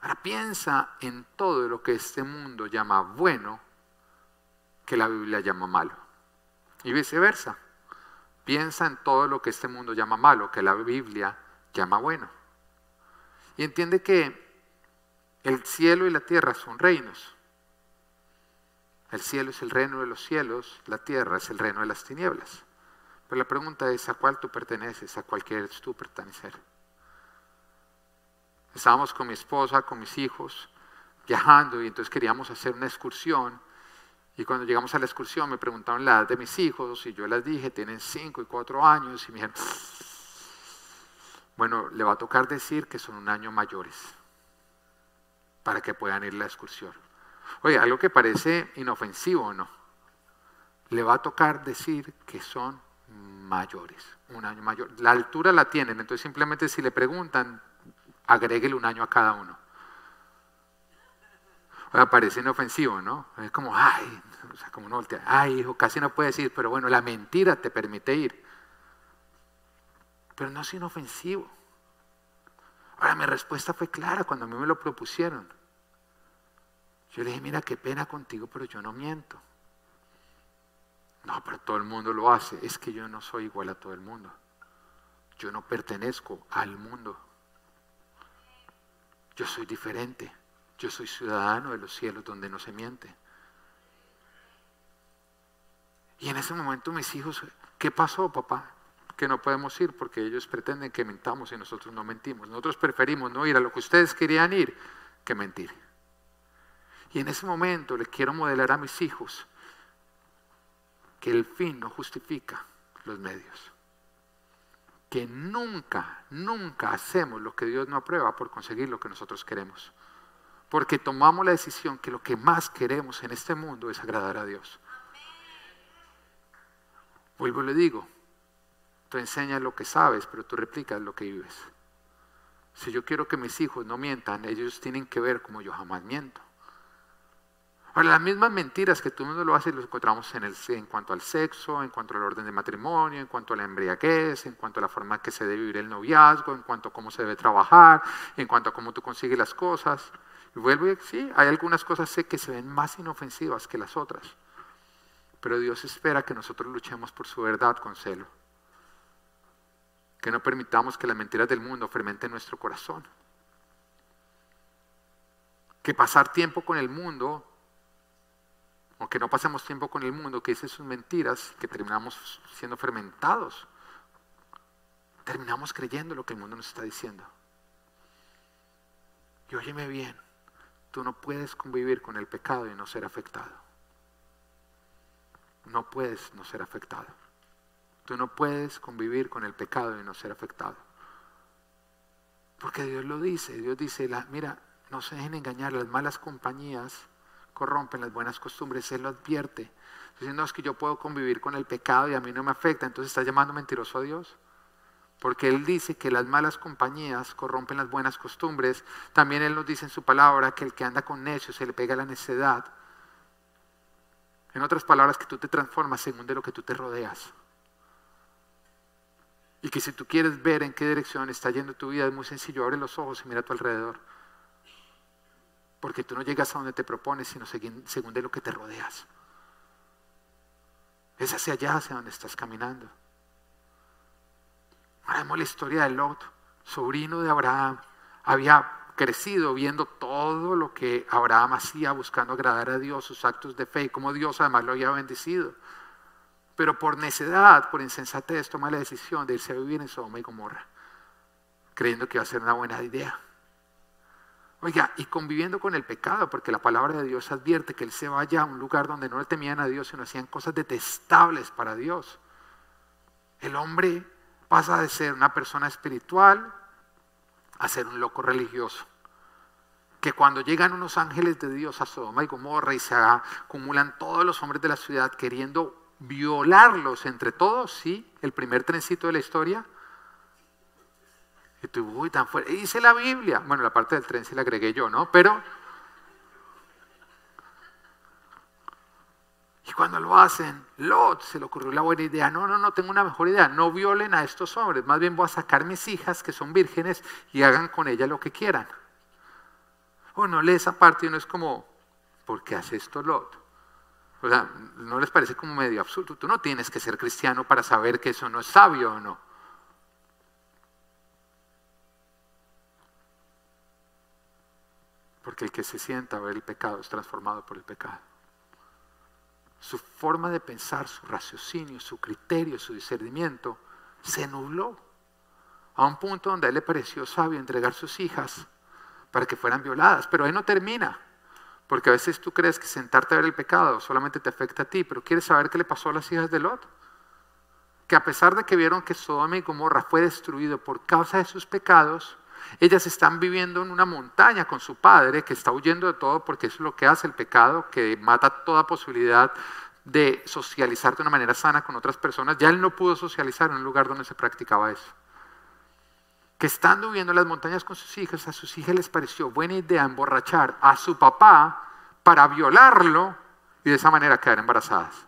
Ahora 0.00 0.14
piensa 0.22 0.96
en 1.00 1.26
todo 1.36 1.68
lo 1.68 1.82
que 1.82 1.92
este 1.92 2.22
mundo 2.22 2.66
llama 2.66 3.02
bueno, 3.02 3.60
que 4.86 4.96
la 4.96 5.08
Biblia 5.08 5.40
llama 5.40 5.66
malo. 5.66 5.96
Y 6.84 6.92
viceversa. 6.92 7.58
Piensa 8.44 8.86
en 8.86 8.96
todo 9.04 9.28
lo 9.28 9.40
que 9.40 9.50
este 9.50 9.68
mundo 9.68 9.92
llama 9.92 10.16
malo, 10.16 10.50
que 10.50 10.62
la 10.62 10.74
Biblia 10.74 11.38
llama 11.72 11.98
bueno. 11.98 12.28
Y 13.56 13.64
entiende 13.64 14.02
que 14.02 14.52
el 15.44 15.64
cielo 15.64 16.06
y 16.06 16.10
la 16.10 16.20
tierra 16.20 16.54
son 16.54 16.78
reinos. 16.78 17.34
El 19.10 19.20
cielo 19.20 19.50
es 19.50 19.60
el 19.62 19.70
reino 19.70 20.00
de 20.00 20.06
los 20.06 20.24
cielos, 20.24 20.80
la 20.86 20.98
tierra 20.98 21.36
es 21.36 21.50
el 21.50 21.58
reino 21.58 21.80
de 21.80 21.86
las 21.86 22.02
tinieblas. 22.02 22.64
Pero 23.28 23.38
la 23.38 23.48
pregunta 23.48 23.90
es, 23.92 24.08
¿a 24.08 24.14
cuál 24.14 24.40
tú 24.40 24.48
perteneces? 24.48 25.16
¿A 25.18 25.22
cuál 25.22 25.44
quieres 25.44 25.80
tú 25.80 25.94
pertenecer? 25.94 26.58
Estábamos 28.74 29.12
con 29.12 29.26
mi 29.26 29.34
esposa, 29.34 29.82
con 29.82 30.00
mis 30.00 30.16
hijos, 30.16 30.68
viajando 31.26 31.82
y 31.82 31.88
entonces 31.88 32.10
queríamos 32.10 32.50
hacer 32.50 32.72
una 32.72 32.86
excursión. 32.86 33.60
Y 34.36 34.44
cuando 34.44 34.64
llegamos 34.64 34.94
a 34.94 34.98
la 34.98 35.04
excursión 35.04 35.50
me 35.50 35.58
preguntaron 35.58 36.04
la 36.04 36.18
edad 36.18 36.28
de 36.28 36.36
mis 36.36 36.58
hijos 36.58 37.04
y 37.06 37.12
yo 37.12 37.26
les 37.26 37.44
dije, 37.44 37.70
tienen 37.70 38.00
cinco 38.00 38.40
y 38.40 38.46
cuatro 38.46 38.84
años 38.84 39.28
y 39.28 39.32
me 39.32 39.36
dijeron, 39.36 39.54
bueno, 41.56 41.88
le 41.90 42.02
va 42.02 42.12
a 42.12 42.16
tocar 42.16 42.48
decir 42.48 42.86
que 42.86 42.98
son 42.98 43.16
un 43.16 43.28
año 43.28 43.52
mayores 43.52 43.94
para 45.62 45.80
que 45.80 45.94
puedan 45.94 46.24
ir 46.24 46.34
a 46.34 46.38
la 46.38 46.44
excursión. 46.46 46.92
Oye, 47.62 47.78
algo 47.78 47.98
que 47.98 48.10
parece 48.10 48.72
inofensivo, 48.76 49.52
¿no? 49.52 49.68
Le 50.88 51.02
va 51.02 51.14
a 51.14 51.18
tocar 51.18 51.64
decir 51.64 52.12
que 52.26 52.40
son 52.40 52.80
mayores, 53.08 54.04
un 54.30 54.44
año 54.44 54.62
mayor. 54.62 54.90
La 55.00 55.10
altura 55.10 55.52
la 55.52 55.66
tienen, 55.66 56.00
entonces 56.00 56.22
simplemente 56.22 56.68
si 56.68 56.80
le 56.80 56.90
preguntan, 56.90 57.60
agréguele 58.26 58.74
un 58.74 58.84
año 58.84 59.02
a 59.02 59.10
cada 59.10 59.32
uno. 59.32 59.61
Parece 61.92 62.40
inofensivo, 62.40 63.02
¿no? 63.02 63.26
Es 63.36 63.50
como, 63.50 63.76
ay, 63.76 64.22
o 64.50 64.56
sea, 64.56 64.70
como 64.70 64.88
no 64.88 65.04
ay, 65.26 65.60
hijo, 65.60 65.76
casi 65.76 66.00
no 66.00 66.14
puede 66.14 66.28
decir, 66.30 66.52
pero 66.54 66.70
bueno, 66.70 66.88
la 66.88 67.02
mentira 67.02 67.56
te 67.56 67.70
permite 67.70 68.14
ir. 68.14 68.44
Pero 70.34 70.48
no 70.48 70.62
es 70.62 70.72
inofensivo. 70.72 71.50
Ahora, 72.98 73.14
mi 73.14 73.26
respuesta 73.26 73.74
fue 73.74 73.88
clara 73.88 74.24
cuando 74.24 74.46
a 74.46 74.48
mí 74.48 74.56
me 74.56 74.66
lo 74.66 74.80
propusieron. 74.80 75.52
Yo 77.12 77.22
le 77.22 77.30
dije, 77.30 77.42
mira, 77.42 77.60
qué 77.60 77.76
pena 77.76 78.06
contigo, 78.06 78.46
pero 78.46 78.64
yo 78.64 78.80
no 78.80 78.92
miento. 78.94 79.38
No, 81.24 81.44
pero 81.44 81.58
todo 81.58 81.76
el 81.76 81.84
mundo 81.84 82.14
lo 82.14 82.32
hace. 82.32 82.58
Es 82.64 82.78
que 82.78 82.92
yo 82.92 83.06
no 83.06 83.20
soy 83.20 83.44
igual 83.44 83.68
a 83.68 83.74
todo 83.74 83.92
el 83.92 84.00
mundo. 84.00 84.32
Yo 85.38 85.52
no 85.52 85.60
pertenezco 85.60 86.46
al 86.50 86.76
mundo. 86.78 87.18
Yo 89.36 89.46
soy 89.46 89.66
diferente. 89.66 90.32
Yo 90.78 90.90
soy 90.90 91.06
ciudadano 91.06 91.70
de 91.70 91.78
los 91.78 91.94
cielos 91.94 92.24
donde 92.24 92.48
no 92.48 92.58
se 92.58 92.72
miente. 92.72 93.14
Y 96.18 96.28
en 96.28 96.36
ese 96.36 96.54
momento 96.54 96.92
mis 96.92 97.14
hijos, 97.14 97.42
¿qué 97.78 97.90
pasó, 97.90 98.32
papá? 98.32 98.70
Que 99.16 99.26
no 99.26 99.42
podemos 99.42 99.80
ir 99.80 99.96
porque 99.96 100.20
ellos 100.20 100.46
pretenden 100.46 100.90
que 100.90 101.04
mentamos 101.04 101.52
y 101.52 101.56
nosotros 101.56 101.92
no 101.92 102.04
mentimos. 102.04 102.48
Nosotros 102.48 102.76
preferimos 102.76 103.32
no 103.32 103.46
ir 103.46 103.56
a 103.56 103.60
lo 103.60 103.72
que 103.72 103.80
ustedes 103.80 104.14
querían 104.14 104.52
ir 104.52 104.76
que 105.24 105.34
mentir. 105.34 105.70
Y 107.12 107.20
en 107.20 107.28
ese 107.28 107.44
momento 107.46 107.96
le 107.96 108.06
quiero 108.06 108.32
modelar 108.32 108.72
a 108.72 108.78
mis 108.78 109.02
hijos 109.02 109.46
que 111.20 111.30
el 111.30 111.44
fin 111.44 111.78
no 111.78 111.90
justifica 111.90 112.64
los 113.04 113.18
medios. 113.18 113.72
Que 115.10 115.26
nunca, 115.26 116.24
nunca 116.30 116.92
hacemos 116.92 117.40
lo 117.40 117.54
que 117.54 117.66
Dios 117.66 117.88
no 117.88 117.96
aprueba 117.96 118.34
por 118.34 118.50
conseguir 118.50 118.88
lo 118.88 118.98
que 118.98 119.08
nosotros 119.08 119.44
queremos. 119.44 119.92
Porque 120.72 120.98
tomamos 120.98 121.44
la 121.44 121.50
decisión 121.50 121.98
que 121.98 122.10
lo 122.10 122.22
que 122.22 122.34
más 122.34 122.70
queremos 122.70 123.22
en 123.22 123.30
este 123.30 123.54
mundo 123.54 123.90
es 123.90 124.00
agradar 124.00 124.38
a 124.38 124.46
Dios. 124.46 124.80
Vuelvo 127.36 127.62
y 127.62 127.66
le 127.66 127.74
digo, 127.74 128.08
tú 129.10 129.18
enseñas 129.18 129.60
lo 129.60 129.74
que 129.74 129.84
sabes, 129.84 130.24
pero 130.24 130.46
tú 130.46 130.56
replicas 130.56 130.98
lo 130.98 131.14
que 131.14 131.26
vives. 131.26 131.54
Si 132.72 132.90
yo 132.90 133.04
quiero 133.04 133.28
que 133.28 133.36
mis 133.36 133.60
hijos 133.60 133.84
no 133.84 133.98
mientan, 133.98 134.46
ellos 134.46 134.80
tienen 134.80 135.04
que 135.04 135.20
ver 135.20 135.42
como 135.42 135.60
yo 135.60 135.72
jamás 135.72 136.02
miento. 136.04 136.40
Ahora, 137.92 138.08
las 138.08 138.22
mismas 138.22 138.50
mentiras 138.50 139.02
que 139.02 139.10
tú 139.10 139.26
no 139.26 139.44
lo 139.44 139.54
haces, 139.54 139.74
los 139.74 139.84
encontramos 139.84 140.34
en, 140.34 140.44
el, 140.44 140.56
en 140.68 140.86
cuanto 140.86 141.12
al 141.12 141.20
sexo, 141.20 141.82
en 141.82 141.90
cuanto 141.90 142.16
al 142.16 142.22
orden 142.22 142.46
de 142.46 142.52
matrimonio, 142.52 143.20
en 143.20 143.26
cuanto 143.26 143.52
a 143.52 143.58
la 143.58 143.64
embriaguez, 143.64 144.46
en 144.46 144.54
cuanto 144.54 144.80
a 144.80 144.82
la 144.84 144.88
forma 144.88 145.20
que 145.20 145.32
se 145.32 145.44
debe 145.44 145.60
vivir 145.60 145.76
el 145.76 145.90
noviazgo, 145.90 146.54
en 146.54 146.62
cuanto 146.62 146.88
a 146.88 146.92
cómo 146.94 147.10
se 147.10 147.20
debe 147.20 147.36
trabajar, 147.36 148.00
en 148.38 148.46
cuanto 148.46 148.70
a 148.70 148.72
cómo 148.72 148.94
tú 148.94 149.02
consigues 149.02 149.36
las 149.36 149.52
cosas. 149.52 150.10
Vuelvo 150.54 150.88
y 150.88 150.96
sí, 150.96 151.30
hay 151.34 151.48
algunas 151.48 151.84
cosas 151.84 152.14
que 152.28 152.38
se 152.38 152.52
ven 152.52 152.68
más 152.68 152.98
inofensivas 152.98 153.66
que 153.66 153.78
las 153.78 153.96
otras. 153.96 154.22
Pero 155.40 155.58
Dios 155.58 155.84
espera 155.84 156.22
que 156.22 156.34
nosotros 156.34 156.72
luchemos 156.72 157.10
por 157.10 157.26
su 157.26 157.42
verdad 157.42 157.76
con 157.78 157.96
celo. 157.96 158.26
Que 160.20 160.30
no 160.30 160.42
permitamos 160.42 160.98
que 160.98 161.06
las 161.06 161.16
mentiras 161.16 161.48
del 161.48 161.60
mundo 161.60 161.88
fermenten 161.88 162.30
nuestro 162.30 162.56
corazón. 162.58 163.06
Que 165.82 165.94
pasar 165.94 166.32
tiempo 166.32 166.60
con 166.62 166.76
el 166.78 166.88
mundo 166.88 167.46
aunque 169.02 169.18
no 169.18 169.28
pasemos 169.28 169.64
tiempo 169.64 169.88
con 169.88 170.04
el 170.04 170.12
mundo 170.12 170.44
que 170.44 170.52
dice 170.52 170.68
sus 170.68 170.86
mentiras, 170.86 171.56
que 171.58 171.66
terminamos 171.66 172.40
siendo 172.54 172.76
fermentados, 172.76 173.66
terminamos 175.24 175.72
creyendo 175.72 176.14
lo 176.14 176.24
que 176.24 176.34
el 176.34 176.38
mundo 176.38 176.54
nos 176.54 176.68
está 176.68 176.82
diciendo. 176.82 177.24
Y 179.50 179.56
óyeme 179.56 179.88
bien, 179.88 180.16
tú 180.92 181.02
no 181.02 181.20
puedes 181.20 181.56
convivir 181.56 182.00
con 182.00 182.16
el 182.16 182.28
pecado 182.28 182.70
y 182.70 182.74
no 182.76 182.86
ser 182.86 183.04
afectado. 183.04 183.50
No 185.64 185.90
puedes 185.90 186.32
no 186.34 186.44
ser 186.44 186.62
afectado. 186.62 187.06
Tú 188.04 188.16
no 188.16 188.28
puedes 188.28 188.78
convivir 188.78 189.28
con 189.28 189.44
el 189.44 189.54
pecado 189.54 189.98
y 190.00 190.04
no 190.04 190.14
ser 190.14 190.30
afectado. 190.30 190.76
Porque 192.60 192.84
Dios 192.84 193.04
lo 193.04 193.20
dice, 193.20 193.54
Dios 193.54 193.76
dice, 193.76 194.08
mira, 194.30 194.60
no 194.90 195.02
se 195.02 195.16
dejen 195.16 195.34
engañar 195.34 195.72
las 195.72 195.88
malas 195.88 196.20
compañías 196.20 197.08
corrompen 197.52 198.00
las 198.00 198.12
buenas 198.12 198.40
costumbres, 198.40 198.90
Él 198.92 199.02
lo 199.02 199.10
advierte. 199.10 199.70
Diciendo, 200.18 200.44
es 200.44 200.52
que 200.52 200.62
yo 200.62 200.74
puedo 200.74 200.98
convivir 200.98 201.40
con 201.40 201.54
el 201.54 201.64
pecado 201.64 202.08
y 202.08 202.14
a 202.14 202.20
mí 202.20 202.32
no 202.32 202.42
me 202.42 202.50
afecta, 202.50 202.86
entonces 202.86 203.10
está 203.10 203.22
llamando 203.22 203.52
mentiroso 203.52 203.98
a 203.98 204.02
Dios. 204.02 204.36
Porque 205.22 205.46
Él 205.46 205.64
dice 205.64 205.94
que 205.94 206.10
las 206.10 206.26
malas 206.26 206.58
compañías 206.58 207.32
corrompen 207.36 207.76
las 207.76 207.88
buenas 207.88 208.18
costumbres. 208.18 208.84
También 209.12 209.42
Él 209.42 209.54
nos 209.54 209.64
dice 209.64 209.84
en 209.84 209.88
su 209.88 210.02
palabra 210.02 210.50
que 210.50 210.64
el 210.64 210.74
que 210.74 210.82
anda 210.82 211.02
con 211.02 211.22
necios 211.22 211.54
se 211.54 211.64
le 211.64 211.72
pega 211.72 211.94
la 211.94 212.04
necedad. 212.04 212.64
En 214.52 214.62
otras 214.62 214.82
palabras, 214.82 215.16
que 215.16 215.26
tú 215.26 215.38
te 215.38 215.46
transformas 215.46 216.00
según 216.00 216.26
de 216.26 216.34
lo 216.34 216.42
que 216.42 216.50
tú 216.50 216.62
te 216.62 216.74
rodeas. 216.74 217.32
Y 219.62 219.68
que 219.68 219.80
si 219.80 219.92
tú 219.92 220.06
quieres 220.06 220.42
ver 220.42 220.64
en 220.64 220.72
qué 220.72 220.88
dirección 220.88 221.30
está 221.30 221.50
yendo 221.50 221.74
tu 221.74 221.90
vida, 221.90 222.04
es 222.04 222.12
muy 222.12 222.24
sencillo, 222.24 222.64
abre 222.64 222.76
los 222.76 222.98
ojos 222.98 223.22
y 223.24 223.28
mira 223.28 223.42
a 223.42 223.44
tu 223.44 223.52
alrededor. 223.52 224.00
Porque 225.78 226.02
tú 226.02 226.16
no 226.16 226.22
llegas 226.22 226.52
a 226.56 226.58
donde 226.58 226.72
te 226.72 226.82
propones, 226.82 227.28
sino 227.28 227.46
según 227.46 228.12
de 228.12 228.22
lo 228.22 228.30
que 228.32 228.40
te 228.40 228.50
rodeas. 228.50 229.06
Es 231.16 231.32
hacia 231.32 231.52
allá, 231.52 231.76
hacia 231.76 231.94
donde 231.94 232.10
estás 232.10 232.34
caminando. 232.34 232.90
Ahora 235.06 235.20
vemos 235.20 235.38
la 235.38 235.44
historia 235.44 235.82
de 235.84 235.90
Lot. 235.90 236.18
sobrino 236.64 237.20
de 237.20 237.30
Abraham, 237.30 237.78
había 238.24 238.70
crecido 238.94 239.52
viendo 239.54 239.86
todo 239.86 240.54
lo 240.54 240.72
que 240.72 241.06
Abraham 241.10 241.54
hacía 241.54 241.92
buscando 241.92 242.34
agradar 242.34 242.70
a 242.70 242.78
Dios, 242.78 243.04
sus 243.04 243.24
actos 243.24 243.56
de 243.56 243.66
fe 243.66 243.84
y 243.84 243.88
cómo 243.88 244.12
Dios 244.12 244.40
además 244.40 244.64
lo 244.64 244.72
había 244.72 244.90
bendecido. 244.90 245.54
Pero 246.54 246.78
por 246.78 246.98
necedad, 246.98 247.70
por 247.70 247.80
insensatez, 247.80 248.48
toma 248.48 248.70
la 248.70 248.78
decisión 248.78 249.26
de 249.26 249.34
irse 249.34 249.52
a 249.52 249.56
vivir 249.56 249.80
en 249.80 249.88
Sodoma 249.88 250.18
y 250.18 250.22
Gomorra, 250.22 250.66
creyendo 251.74 252.08
que 252.08 252.18
iba 252.18 252.22
a 252.22 252.26
ser 252.26 252.42
una 252.42 252.52
buena 252.52 252.80
idea. 252.82 253.18
Oiga, 254.60 254.92
y 254.96 255.06
conviviendo 255.06 255.58
con 255.58 255.74
el 255.74 255.82
pecado, 255.82 256.30
porque 256.30 256.52
la 256.52 256.60
palabra 256.60 256.98
de 256.98 257.04
Dios 257.08 257.32
advierte 257.32 257.74
que 257.74 257.82
él 257.82 257.90
se 257.90 258.08
vaya 258.08 258.42
a 258.42 258.44
un 258.44 258.60
lugar 258.60 258.86
donde 258.86 259.08
no 259.08 259.18
le 259.18 259.24
temían 259.24 259.58
a 259.58 259.66
Dios, 259.66 259.88
sino 259.88 260.04
hacían 260.04 260.26
cosas 260.26 260.54
detestables 260.54 261.50
para 261.50 261.74
Dios. 261.74 262.20
El 263.40 263.56
hombre 263.56 264.06
pasa 264.52 264.82
de 264.82 264.90
ser 264.90 265.14
una 265.14 265.32
persona 265.32 265.66
espiritual 265.66 266.52
a 267.58 267.68
ser 267.68 267.86
un 267.86 267.98
loco 267.98 268.20
religioso. 268.20 268.84
Que 269.98 270.12
cuando 270.12 270.42
llegan 270.42 270.74
unos 270.74 270.98
ángeles 270.98 271.38
de 271.38 271.48
Dios 271.48 271.80
a 271.80 271.86
Sodoma 271.86 272.22
y 272.22 272.26
Gomorra 272.26 272.74
y 272.74 272.78
se 272.78 272.94
acumulan 272.94 273.96
todos 273.98 274.26
los 274.26 274.42
hombres 274.42 274.60
de 274.60 274.68
la 274.68 274.76
ciudad 274.76 275.10
queriendo 275.10 275.94
violarlos 276.00 277.06
entre 277.06 277.32
todos, 277.32 277.72
sí, 277.72 278.12
el 278.20 278.32
primer 278.32 278.62
trencito 278.62 279.06
de 279.06 279.14
la 279.14 279.20
historia, 279.20 279.64
y 281.62 281.68
tú, 281.68 281.88
uy, 281.96 282.10
tan 282.10 282.28
fuerte. 282.28 282.52
Y 282.52 282.56
dice 282.56 282.78
la 282.82 282.92
Biblia. 282.92 283.38
Bueno, 283.38 283.62
la 283.62 283.72
parte 283.72 283.94
del 283.94 284.04
tren 284.04 284.26
sí 284.26 284.34
la 284.34 284.42
agregué 284.42 284.74
yo, 284.74 284.90
¿no? 284.90 285.10
Pero. 285.10 285.42
Y 289.64 289.72
cuando 289.72 290.00
lo 290.00 290.18
hacen, 290.18 290.66
Lot 290.78 291.22
se 291.22 291.38
le 291.38 291.44
ocurrió 291.44 291.70
la 291.70 291.82
buena 291.82 292.02
idea. 292.02 292.30
No, 292.30 292.46
no, 292.48 292.58
no, 292.58 292.72
tengo 292.72 292.90
una 292.90 293.04
mejor 293.04 293.28
idea. 293.28 293.48
No 293.48 293.70
violen 293.70 294.12
a 294.12 294.24
estos 294.24 294.56
hombres. 294.56 294.84
Más 294.86 294.98
bien 294.98 295.14
voy 295.14 295.26
a 295.26 295.28
sacar 295.28 295.64
mis 295.64 295.86
hijas 295.88 296.22
que 296.22 296.32
son 296.32 296.52
vírgenes 296.52 297.04
y 297.32 297.42
hagan 297.42 297.68
con 297.68 297.86
ellas 297.86 298.08
lo 298.08 298.18
que 298.18 298.32
quieran. 298.32 298.66
O 300.14 300.26
no 300.26 300.42
lee 300.42 300.54
esa 300.54 300.72
parte 300.72 301.06
y 301.06 301.08
uno 301.08 301.16
es 301.18 301.26
como, 301.26 301.66
¿por 302.26 302.42
qué 302.42 302.56
hace 302.56 302.76
esto 302.76 303.02
Lot? 303.02 303.38
O 304.22 304.28
sea, 304.28 304.48
¿no 304.76 305.00
les 305.00 305.10
parece 305.10 305.34
como 305.34 305.54
medio 305.54 305.80
absurdo? 305.80 306.16
Tú 306.16 306.28
no 306.28 306.40
tienes 306.40 306.70
que 306.70 306.80
ser 306.80 306.98
cristiano 306.98 307.44
para 307.44 307.62
saber 307.62 308.00
que 308.00 308.10
eso 308.10 308.28
no 308.28 308.40
es 308.40 308.46
sabio 308.46 308.94
o 308.94 309.00
no. 309.00 309.18
Porque 315.24 315.44
el 315.44 315.52
que 315.52 315.62
se 315.62 315.78
sienta 315.78 316.16
a 316.16 316.20
ver 316.20 316.36
el 316.36 316.42
pecado 316.42 316.80
es 316.80 316.88
transformado 316.88 317.46
por 317.46 317.56
el 317.56 317.62
pecado. 317.62 317.98
Su 319.62 319.78
forma 319.78 320.28
de 320.28 320.40
pensar, 320.40 320.88
su 320.88 321.06
raciocinio, 321.06 321.78
su 321.78 321.98
criterio, 321.98 322.58
su 322.58 322.74
discernimiento 322.74 323.58
se 324.02 324.26
nubló 324.26 324.76
a 325.76 325.86
un 325.86 326.00
punto 326.00 326.30
donde 326.30 326.48
a 326.48 326.48
él 326.48 326.54
le 326.56 326.62
pareció 326.62 327.06
sabio 327.06 327.38
entregar 327.38 327.72
sus 327.72 328.00
hijas 328.00 328.44
para 329.12 329.24
que 329.24 329.36
fueran 329.36 329.62
violadas. 329.62 330.08
Pero 330.08 330.24
ahí 330.24 330.32
no 330.32 330.42
termina. 330.42 330.98
Porque 331.68 331.90
a 331.90 331.92
veces 331.92 332.20
tú 332.20 332.32
crees 332.32 332.58
que 332.58 332.66
sentarte 332.66 333.14
a 333.14 333.18
ver 333.18 333.26
el 333.26 333.34
pecado 333.34 333.78
solamente 333.78 334.18
te 334.18 334.30
afecta 334.30 334.64
a 334.64 334.66
ti, 334.66 334.82
pero 334.82 335.04
quieres 335.04 335.26
saber 335.26 335.48
qué 335.48 335.58
le 335.58 335.64
pasó 335.64 335.90
a 335.90 335.92
las 335.92 336.10
hijas 336.10 336.28
de 336.28 336.40
Lot. 336.40 336.66
Que 337.86 337.94
a 337.94 338.02
pesar 338.02 338.34
de 338.34 338.42
que 338.42 338.56
vieron 338.56 338.82
que 338.82 338.94
Sodoma 338.94 339.36
y 339.36 339.42
Gomorra 339.42 339.86
fue 339.88 340.00
destruido 340.00 340.58
por 340.58 340.84
causa 340.86 341.18
de 341.18 341.24
sus 341.24 341.46
pecados, 341.46 342.18
ellas 342.60 342.86
están 342.86 343.20
viviendo 343.20 343.62
en 343.62 343.70
una 343.70 343.84
montaña 343.84 344.44
con 344.46 344.60
su 344.60 344.76
padre 344.76 345.22
que 345.22 345.32
está 345.32 345.50
huyendo 345.50 345.86
de 345.86 345.94
todo 345.94 346.24
porque 346.24 346.46
eso 346.46 346.56
es 346.56 346.60
lo 346.60 346.76
que 346.76 346.86
hace 346.86 347.06
el 347.06 347.12
pecado, 347.12 347.70
que 347.70 347.96
mata 348.00 348.30
toda 348.44 348.66
posibilidad 348.66 349.32
de 349.84 350.22
socializar 350.26 350.96
de 350.96 351.02
una 351.02 351.10
manera 351.10 351.34
sana 351.34 351.62
con 351.62 351.76
otras 351.76 351.96
personas. 351.96 352.38
Ya 352.38 352.48
él 352.48 352.60
no 352.60 352.70
pudo 352.70 352.96
socializar 352.96 353.50
en 353.50 353.56
un 353.56 353.64
lugar 353.64 353.88
donde 353.88 354.04
se 354.04 354.14
practicaba 354.14 354.70
eso. 354.70 354.92
Que 356.38 356.46
estando 356.46 356.88
viviendo 356.88 357.12
en 357.12 357.16
las 357.16 357.26
montañas 357.26 357.64
con 357.64 357.76
sus 357.76 357.96
hijas, 357.98 358.26
a 358.28 358.32
sus 358.32 358.56
hijas 358.58 358.74
les 358.74 358.88
pareció 358.88 359.30
buena 359.30 359.54
idea 359.54 359.84
emborrachar 359.84 360.56
a 360.60 360.76
su 360.76 360.98
papá 360.98 361.68
para 362.02 362.26
violarlo 362.28 363.16
y 363.64 363.70
de 363.70 363.76
esa 363.76 363.90
manera 363.90 364.18
quedar 364.18 364.38
embarazadas. 364.38 365.06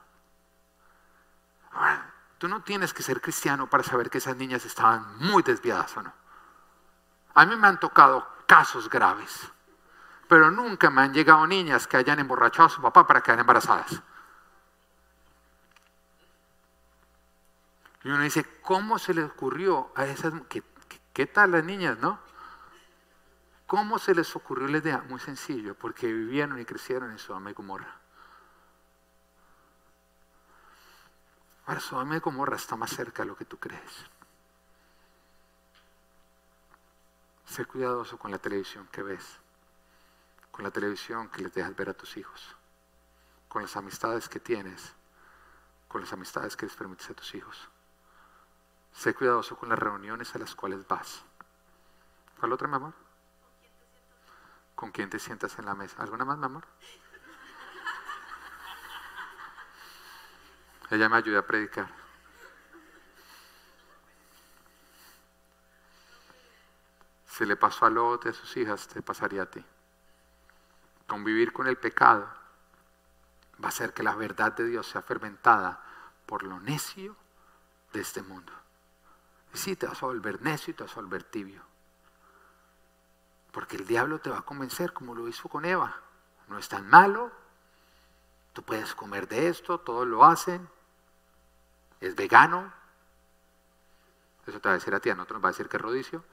Ahora, 1.72 2.10
tú 2.38 2.48
no 2.48 2.62
tienes 2.62 2.94
que 2.94 3.02
ser 3.02 3.20
cristiano 3.20 3.68
para 3.68 3.82
saber 3.82 4.10
que 4.10 4.18
esas 4.18 4.36
niñas 4.36 4.64
estaban 4.64 5.18
muy 5.18 5.42
desviadas 5.42 5.96
o 5.96 6.02
no. 6.02 6.12
A 7.34 7.44
mí 7.46 7.56
me 7.56 7.66
han 7.66 7.80
tocado 7.80 8.26
casos 8.46 8.88
graves, 8.88 9.50
pero 10.28 10.50
nunca 10.50 10.90
me 10.90 11.02
han 11.02 11.12
llegado 11.12 11.46
niñas 11.46 11.86
que 11.86 11.96
hayan 11.96 12.20
emborrachado 12.20 12.66
a 12.66 12.70
su 12.70 12.80
papá 12.80 13.06
para 13.06 13.22
quedar 13.22 13.40
embarazadas. 13.40 14.02
Y 18.04 18.08
uno 18.08 18.22
dice, 18.22 18.44
¿cómo 18.60 18.98
se 18.98 19.14
le 19.14 19.24
ocurrió 19.24 19.90
a 19.96 20.04
esas... 20.04 20.32
¿Qué, 20.48 20.62
qué, 21.12 21.26
tal 21.26 21.52
las 21.52 21.64
niñas, 21.64 21.98
no? 21.98 22.20
¿Cómo 23.66 23.98
se 23.98 24.14
les 24.14 24.36
ocurrió 24.36 24.68
la 24.68 24.78
idea? 24.78 25.02
Muy 25.08 25.18
sencillo, 25.18 25.74
porque 25.74 26.06
vivieron 26.06 26.60
y 26.60 26.66
crecieron 26.66 27.10
en 27.10 27.18
Sodoma 27.18 27.50
y 27.50 27.54
Gomorra. 27.54 27.96
Ahora, 31.66 31.80
Sodoma 31.80 32.16
y 32.16 32.20
Gomorra 32.20 32.56
está 32.56 32.76
más 32.76 32.90
cerca 32.90 33.22
de 33.22 33.28
lo 33.28 33.36
que 33.36 33.46
tú 33.46 33.56
crees. 33.56 34.04
Sé 37.54 37.66
cuidadoso 37.66 38.18
con 38.18 38.32
la 38.32 38.38
televisión 38.38 38.88
que 38.90 39.00
ves, 39.00 39.38
con 40.50 40.64
la 40.64 40.72
televisión 40.72 41.28
que 41.28 41.40
les 41.40 41.54
dejas 41.54 41.76
ver 41.76 41.88
a 41.88 41.94
tus 41.94 42.16
hijos, 42.16 42.56
con 43.46 43.62
las 43.62 43.76
amistades 43.76 44.28
que 44.28 44.40
tienes, 44.40 44.92
con 45.86 46.00
las 46.00 46.12
amistades 46.12 46.56
que 46.56 46.66
les 46.66 46.74
permites 46.74 47.08
a 47.10 47.14
tus 47.14 47.32
hijos. 47.36 47.68
Sé 48.92 49.14
cuidadoso 49.14 49.56
con 49.56 49.68
las 49.68 49.78
reuniones 49.78 50.34
a 50.34 50.40
las 50.40 50.52
cuales 50.56 50.84
vas. 50.88 51.22
¿Cuál 52.40 52.54
otra, 52.54 52.66
mi 52.66 52.74
amor? 52.74 52.92
¿Con 54.74 54.90
quién 54.90 55.08
te 55.08 55.20
sientas 55.20 55.56
en 55.56 55.66
la 55.66 55.76
mesa? 55.76 56.02
¿Alguna 56.02 56.24
más, 56.24 56.36
mi 56.36 56.46
amor? 56.46 56.66
Ella 60.90 61.08
me 61.08 61.18
ayuda 61.18 61.38
a 61.38 61.46
predicar. 61.46 62.03
Si 67.36 67.44
le 67.44 67.56
pasó 67.56 67.84
a 67.84 67.90
Lot 67.90 68.26
y 68.26 68.28
a 68.28 68.32
sus 68.32 68.56
hijas, 68.56 68.86
te 68.86 69.02
pasaría 69.02 69.42
a 69.42 69.46
ti. 69.46 69.64
Convivir 71.08 71.52
con 71.52 71.66
el 71.66 71.76
pecado 71.76 72.28
va 73.60 73.66
a 73.66 73.68
hacer 73.68 73.92
que 73.92 74.04
la 74.04 74.14
verdad 74.14 74.52
de 74.52 74.64
Dios 74.64 74.86
sea 74.86 75.02
fermentada 75.02 75.82
por 76.26 76.44
lo 76.44 76.60
necio 76.60 77.16
de 77.92 78.02
este 78.02 78.22
mundo. 78.22 78.52
Y 79.52 79.58
sí, 79.58 79.74
te 79.74 79.88
vas 79.88 80.00
a 80.00 80.06
volver 80.06 80.42
necio 80.42 80.70
y 80.70 80.74
te 80.76 80.84
vas 80.84 80.92
a 80.92 81.00
volver 81.00 81.24
tibio. 81.24 81.60
Porque 83.50 83.78
el 83.78 83.84
diablo 83.84 84.20
te 84.20 84.30
va 84.30 84.38
a 84.38 84.42
convencer 84.42 84.92
como 84.92 85.12
lo 85.12 85.26
hizo 85.26 85.48
con 85.48 85.64
Eva. 85.64 86.02
No 86.46 86.56
es 86.56 86.68
tan 86.68 86.88
malo, 86.88 87.32
tú 88.52 88.62
puedes 88.62 88.94
comer 88.94 89.26
de 89.26 89.48
esto, 89.48 89.80
todos 89.80 90.06
lo 90.06 90.24
hacen, 90.24 90.68
es 92.00 92.14
vegano. 92.14 92.72
Eso 94.46 94.60
te 94.60 94.68
va 94.68 94.74
a 94.74 94.78
decir 94.78 94.94
a 94.94 95.00
ti, 95.00 95.10
a 95.10 95.16
nosotros 95.16 95.38
nos 95.38 95.44
va 95.44 95.48
a 95.48 95.52
decir 95.52 95.68
que 95.68 95.78
es 95.78 95.82
rodicio. 95.82 96.24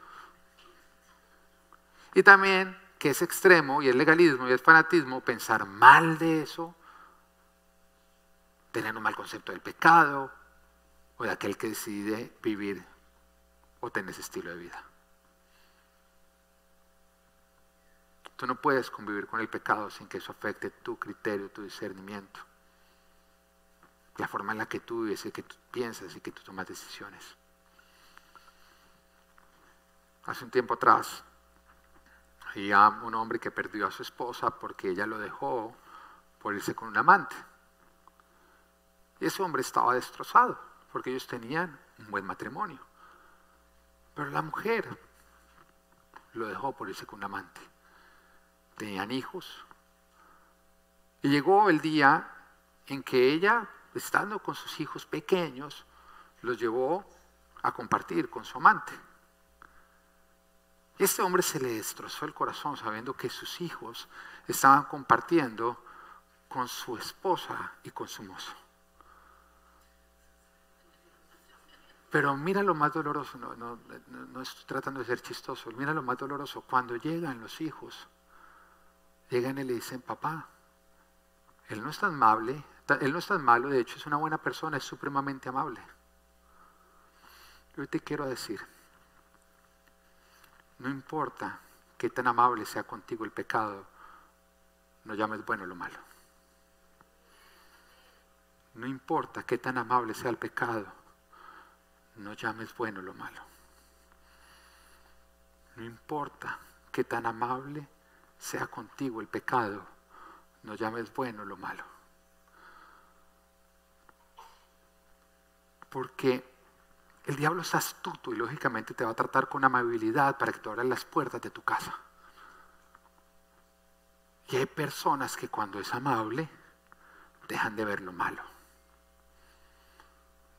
Y 2.13 2.23
también 2.23 2.77
que 2.99 3.09
es 3.09 3.21
extremo 3.21 3.81
y 3.81 3.89
es 3.89 3.95
legalismo 3.95 4.47
y 4.47 4.51
es 4.51 4.61
fanatismo 4.61 5.21
pensar 5.21 5.65
mal 5.65 6.17
de 6.17 6.43
eso, 6.43 6.75
tener 8.71 8.95
un 8.95 9.01
mal 9.01 9.15
concepto 9.15 9.51
del 9.51 9.61
pecado 9.61 10.31
o 11.17 11.23
de 11.23 11.31
aquel 11.31 11.57
que 11.57 11.69
decide 11.69 12.31
vivir 12.43 12.85
o 13.79 13.89
tener 13.89 14.11
ese 14.11 14.21
estilo 14.21 14.51
de 14.51 14.57
vida. 14.57 14.83
Tú 18.35 18.45
no 18.45 18.55
puedes 18.55 18.89
convivir 18.91 19.27
con 19.27 19.39
el 19.39 19.49
pecado 19.49 19.89
sin 19.89 20.07
que 20.07 20.17
eso 20.17 20.31
afecte 20.31 20.69
tu 20.69 20.97
criterio, 20.97 21.49
tu 21.49 21.63
discernimiento, 21.63 22.39
la 24.17 24.27
forma 24.27 24.51
en 24.51 24.59
la 24.59 24.67
que 24.67 24.79
tú 24.79 25.03
vives 25.03 25.25
y 25.25 25.31
que 25.31 25.43
tú 25.43 25.55
piensas 25.71 26.15
y 26.15 26.21
que 26.21 26.31
tú 26.31 26.43
tomas 26.43 26.67
decisiones. 26.67 27.35
Hace 30.25 30.45
un 30.45 30.51
tiempo 30.51 30.75
atrás 30.75 31.23
había 32.51 32.89
un 32.89 33.15
hombre 33.15 33.39
que 33.39 33.49
perdió 33.49 33.87
a 33.87 33.91
su 33.91 34.03
esposa 34.03 34.51
porque 34.51 34.89
ella 34.89 35.05
lo 35.05 35.17
dejó 35.17 35.73
por 36.39 36.53
irse 36.53 36.75
con 36.75 36.89
un 36.89 36.97
amante. 36.97 37.35
Y 39.19 39.25
ese 39.25 39.41
hombre 39.41 39.61
estaba 39.61 39.93
destrozado 39.93 40.59
porque 40.91 41.11
ellos 41.11 41.27
tenían 41.27 41.79
un 41.99 42.11
buen 42.11 42.25
matrimonio. 42.25 42.79
Pero 44.13 44.29
la 44.31 44.41
mujer 44.41 44.99
lo 46.33 46.47
dejó 46.47 46.73
por 46.73 46.89
irse 46.89 47.05
con 47.05 47.19
un 47.19 47.25
amante. 47.25 47.61
Tenían 48.75 49.11
hijos. 49.11 49.65
Y 51.21 51.29
llegó 51.29 51.69
el 51.69 51.79
día 51.79 52.27
en 52.87 53.03
que 53.03 53.31
ella, 53.31 53.69
estando 53.93 54.39
con 54.39 54.55
sus 54.55 54.79
hijos 54.81 55.05
pequeños, 55.05 55.85
los 56.41 56.59
llevó 56.59 57.05
a 57.61 57.71
compartir 57.71 58.29
con 58.29 58.43
su 58.43 58.57
amante. 58.57 58.91
Este 61.01 61.23
hombre 61.23 61.41
se 61.41 61.59
le 61.59 61.73
destrozó 61.73 62.25
el 62.25 62.33
corazón 62.35 62.77
sabiendo 62.77 63.15
que 63.15 63.27
sus 63.27 63.59
hijos 63.59 64.07
estaban 64.47 64.83
compartiendo 64.83 65.83
con 66.47 66.67
su 66.67 66.95
esposa 66.95 67.73
y 67.81 67.89
con 67.89 68.07
su 68.07 68.21
mozo. 68.21 68.53
Pero 72.11 72.37
mira 72.37 72.61
lo 72.61 72.75
más 72.75 72.93
doloroso, 72.93 73.39
no, 73.39 73.55
no, 73.55 73.79
no, 74.09 74.41
estoy 74.43 74.63
tratando 74.67 74.99
de 74.99 75.07
ser 75.07 75.23
chistoso, 75.23 75.71
mira 75.71 75.91
lo 75.91 76.03
más 76.03 76.19
doloroso, 76.19 76.61
cuando 76.61 76.95
llegan 76.95 77.41
los 77.41 77.59
hijos, 77.61 78.07
llegan 79.31 79.57
y 79.57 79.63
le 79.63 79.73
dicen, 79.73 80.03
papá, 80.03 80.49
él 81.69 81.81
no 81.81 81.89
es 81.89 81.97
tan 81.97 82.13
amable, 82.13 82.63
él 82.99 83.11
no 83.11 83.17
es 83.17 83.25
tan 83.25 83.43
malo, 83.43 83.69
de 83.69 83.79
hecho 83.79 83.97
es 83.97 84.05
una 84.05 84.17
buena 84.17 84.37
persona, 84.37 84.77
es 84.77 84.83
supremamente 84.83 85.49
amable. 85.49 85.81
Yo 87.75 87.87
te 87.87 88.01
quiero 88.01 88.27
decir, 88.27 88.61
no 90.81 90.89
importa 90.89 91.59
qué 91.95 92.09
tan 92.09 92.25
amable 92.25 92.65
sea 92.65 92.83
contigo 92.83 93.23
el 93.23 93.31
pecado, 93.31 93.85
no 95.03 95.13
llames 95.13 95.45
bueno 95.45 95.67
lo 95.67 95.75
malo. 95.75 95.99
No 98.73 98.87
importa 98.87 99.43
qué 99.43 99.59
tan 99.59 99.77
amable 99.77 100.15
sea 100.15 100.31
el 100.31 100.37
pecado, 100.37 100.91
no 102.15 102.33
llames 102.33 102.75
bueno 102.75 103.03
lo 103.03 103.13
malo. 103.13 103.41
No 105.75 105.83
importa 105.83 106.57
qué 106.91 107.03
tan 107.03 107.27
amable 107.27 107.87
sea 108.39 108.65
contigo 108.65 109.21
el 109.21 109.27
pecado, 109.27 109.85
no 110.63 110.73
llames 110.73 111.13
bueno 111.13 111.45
lo 111.45 111.57
malo. 111.57 111.83
Porque 115.91 116.50
el 117.31 117.37
diablo 117.37 117.61
es 117.61 117.73
astuto 117.73 118.33
y 118.33 118.35
lógicamente 118.35 118.93
te 118.93 119.05
va 119.05 119.11
a 119.11 119.15
tratar 119.15 119.47
con 119.47 119.63
amabilidad 119.63 120.37
para 120.37 120.51
que 120.51 120.59
tú 120.59 120.69
abras 120.69 120.85
las 120.85 121.05
puertas 121.05 121.41
de 121.41 121.49
tu 121.49 121.61
casa. 121.63 121.97
Y 124.49 124.57
hay 124.57 124.65
personas 124.65 125.37
que 125.37 125.47
cuando 125.47 125.79
es 125.79 125.93
amable 125.93 126.49
dejan 127.47 127.75
de 127.75 127.85
ver 127.85 128.01
lo 128.01 128.11
malo. 128.11 128.43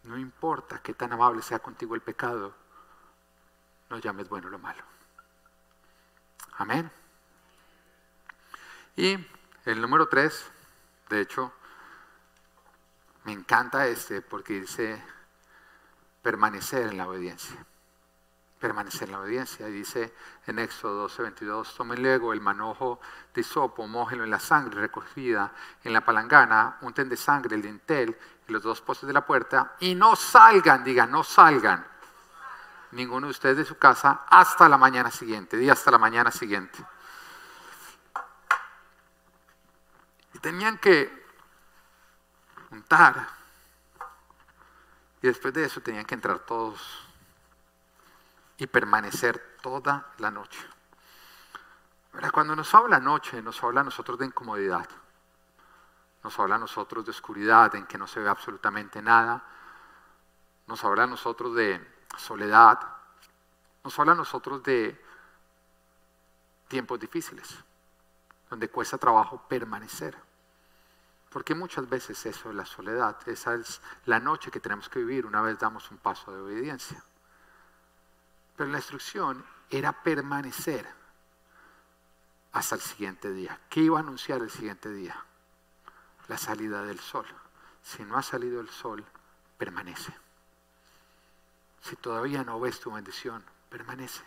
No 0.05 0.17
importa 0.17 0.81
qué 0.83 0.95
tan 0.95 1.13
amable 1.13 1.43
sea 1.43 1.59
contigo 1.59 1.95
el 1.95 2.01
pecado, 2.01 2.55
no 3.91 3.99
llames 3.99 4.29
bueno 4.29 4.49
lo 4.49 4.59
malo. 4.59 4.83
Amén. 6.57 6.91
Y 8.97 9.17
el 9.67 9.81
número 9.81 10.09
tres, 10.09 10.51
de 11.11 11.21
hecho, 11.21 11.53
me 13.25 13.33
encanta 13.33 13.87
este 13.87 14.23
porque 14.23 14.61
dice 14.61 15.03
permanecer 16.23 16.89
en 16.89 16.97
la 16.97 17.09
obediencia. 17.09 17.65
Permanecer 18.59 19.09
en 19.09 19.13
la 19.13 19.21
obediencia. 19.21 19.69
Y 19.69 19.73
dice 19.73 20.15
en 20.47 20.59
Éxodo 20.59 21.03
12, 21.03 21.23
22, 21.23 21.75
tomen 21.77 22.01
luego 22.01 22.33
el 22.33 22.41
manojo 22.41 23.01
de 23.35 23.41
hisopo, 23.41 23.87
mójenlo 23.87 24.25
en 24.25 24.31
la 24.31 24.39
sangre 24.39 24.81
recogida 24.81 25.53
en 25.83 25.93
la 25.93 26.05
palangana, 26.05 26.79
unten 26.83 27.09
de 27.09 27.17
sangre 27.17 27.57
el 27.57 27.63
dintel 27.63 28.17
y 28.47 28.53
los 28.53 28.63
dos 28.63 28.81
postes 28.81 29.07
de 29.07 29.13
la 29.13 29.27
puerta 29.27 29.77
y 29.81 29.95
no 29.95 30.17
salgan, 30.17 30.85
digan, 30.85 31.11
no 31.11 31.25
salgan 31.25 31.93
ninguno 32.93 33.27
de 33.27 33.33
ustedes 33.33 33.57
de 33.57 33.65
su 33.65 33.77
casa 33.79 34.23
hasta 34.29 34.69
la 34.69 34.79
mañana 34.79 35.11
siguiente, 35.11 35.57
día 35.57 35.73
hasta 35.73 35.91
la 35.91 35.99
mañana 35.99 36.31
siguiente. 36.31 36.85
Y 40.35 40.39
tenían 40.39 40.79
que 40.79 41.23
untar 42.71 43.42
y 45.23 45.29
después 45.29 45.55
de 45.55 45.65
eso 45.65 45.81
tenían 45.81 46.05
que 46.05 46.15
entrar 46.15 46.41
todos 46.41 47.07
y 48.59 48.67
permanecer 48.67 49.59
toda 49.63 50.13
la 50.19 50.31
noche. 50.31 50.59
Cuando 52.33 52.57
nos 52.57 52.75
habla 52.75 52.99
noche, 52.99 53.41
nos 53.41 53.63
habla 53.63 53.81
a 53.81 53.85
nosotros 53.85 54.19
de 54.19 54.27
incomodidad. 54.27 54.89
Nos 56.25 56.39
habla 56.39 56.57
a 56.57 56.59
nosotros 56.59 57.05
de 57.05 57.11
oscuridad, 57.13 57.75
en 57.75 57.87
que 57.87 57.99
no 57.99 58.07
se 58.07 58.21
ve 58.21 58.29
absolutamente 58.29 59.01
nada. 59.01 59.43
Nos 60.67 60.85
habla 60.85 61.05
a 61.05 61.07
nosotros 61.07 61.55
de 61.55 61.81
soledad. 62.17 62.79
Nos 63.85 63.99
habla 63.99 64.13
a 64.13 64.17
nosotros 64.17 64.63
de 64.63 65.05
tiempos 66.69 66.99
difíciles, 66.99 67.57
donde 68.51 68.69
cuesta 68.69 68.99
trabajo 68.99 69.43
permanecer. 69.49 70.17
Porque 71.33 71.55
muchas 71.55 71.89
veces 71.89 72.27
eso 72.27 72.51
es 72.51 72.55
la 72.55 72.67
soledad, 72.67 73.17
esa 73.27 73.55
es 73.55 73.81
la 74.05 74.21
noche 74.21 74.51
que 74.51 74.61
tenemos 74.61 74.89
que 74.89 74.99
vivir 74.99 75.25
una 75.25 75.41
vez 75.41 75.59
damos 75.59 75.91
un 75.91 75.97
paso 75.97 76.31
de 76.33 76.43
obediencia. 76.43 77.03
Pero 78.55 78.71
la 78.71 78.77
instrucción 78.77 79.43
era 79.71 79.93
permanecer 80.03 80.87
hasta 82.53 82.75
el 82.75 82.83
siguiente 82.83 83.33
día. 83.33 83.59
¿Qué 83.71 83.81
iba 83.81 83.99
a 83.99 84.03
anunciar 84.03 84.43
el 84.43 84.51
siguiente 84.51 84.91
día? 84.91 85.17
La 86.29 86.37
salida 86.37 86.83
del 86.83 87.01
sol. 87.01 87.27
Si 87.83 88.05
no 88.05 88.19
ha 88.19 88.23
salido 88.23 88.61
el 88.61 88.69
sol, 88.69 89.03
permanece. 89.57 90.15
Si 91.81 91.97
todavía 91.97 92.45
no 92.45 92.61
ves 92.61 92.79
tu 92.79 92.93
bendición, 92.93 93.43
permanece. 93.71 94.23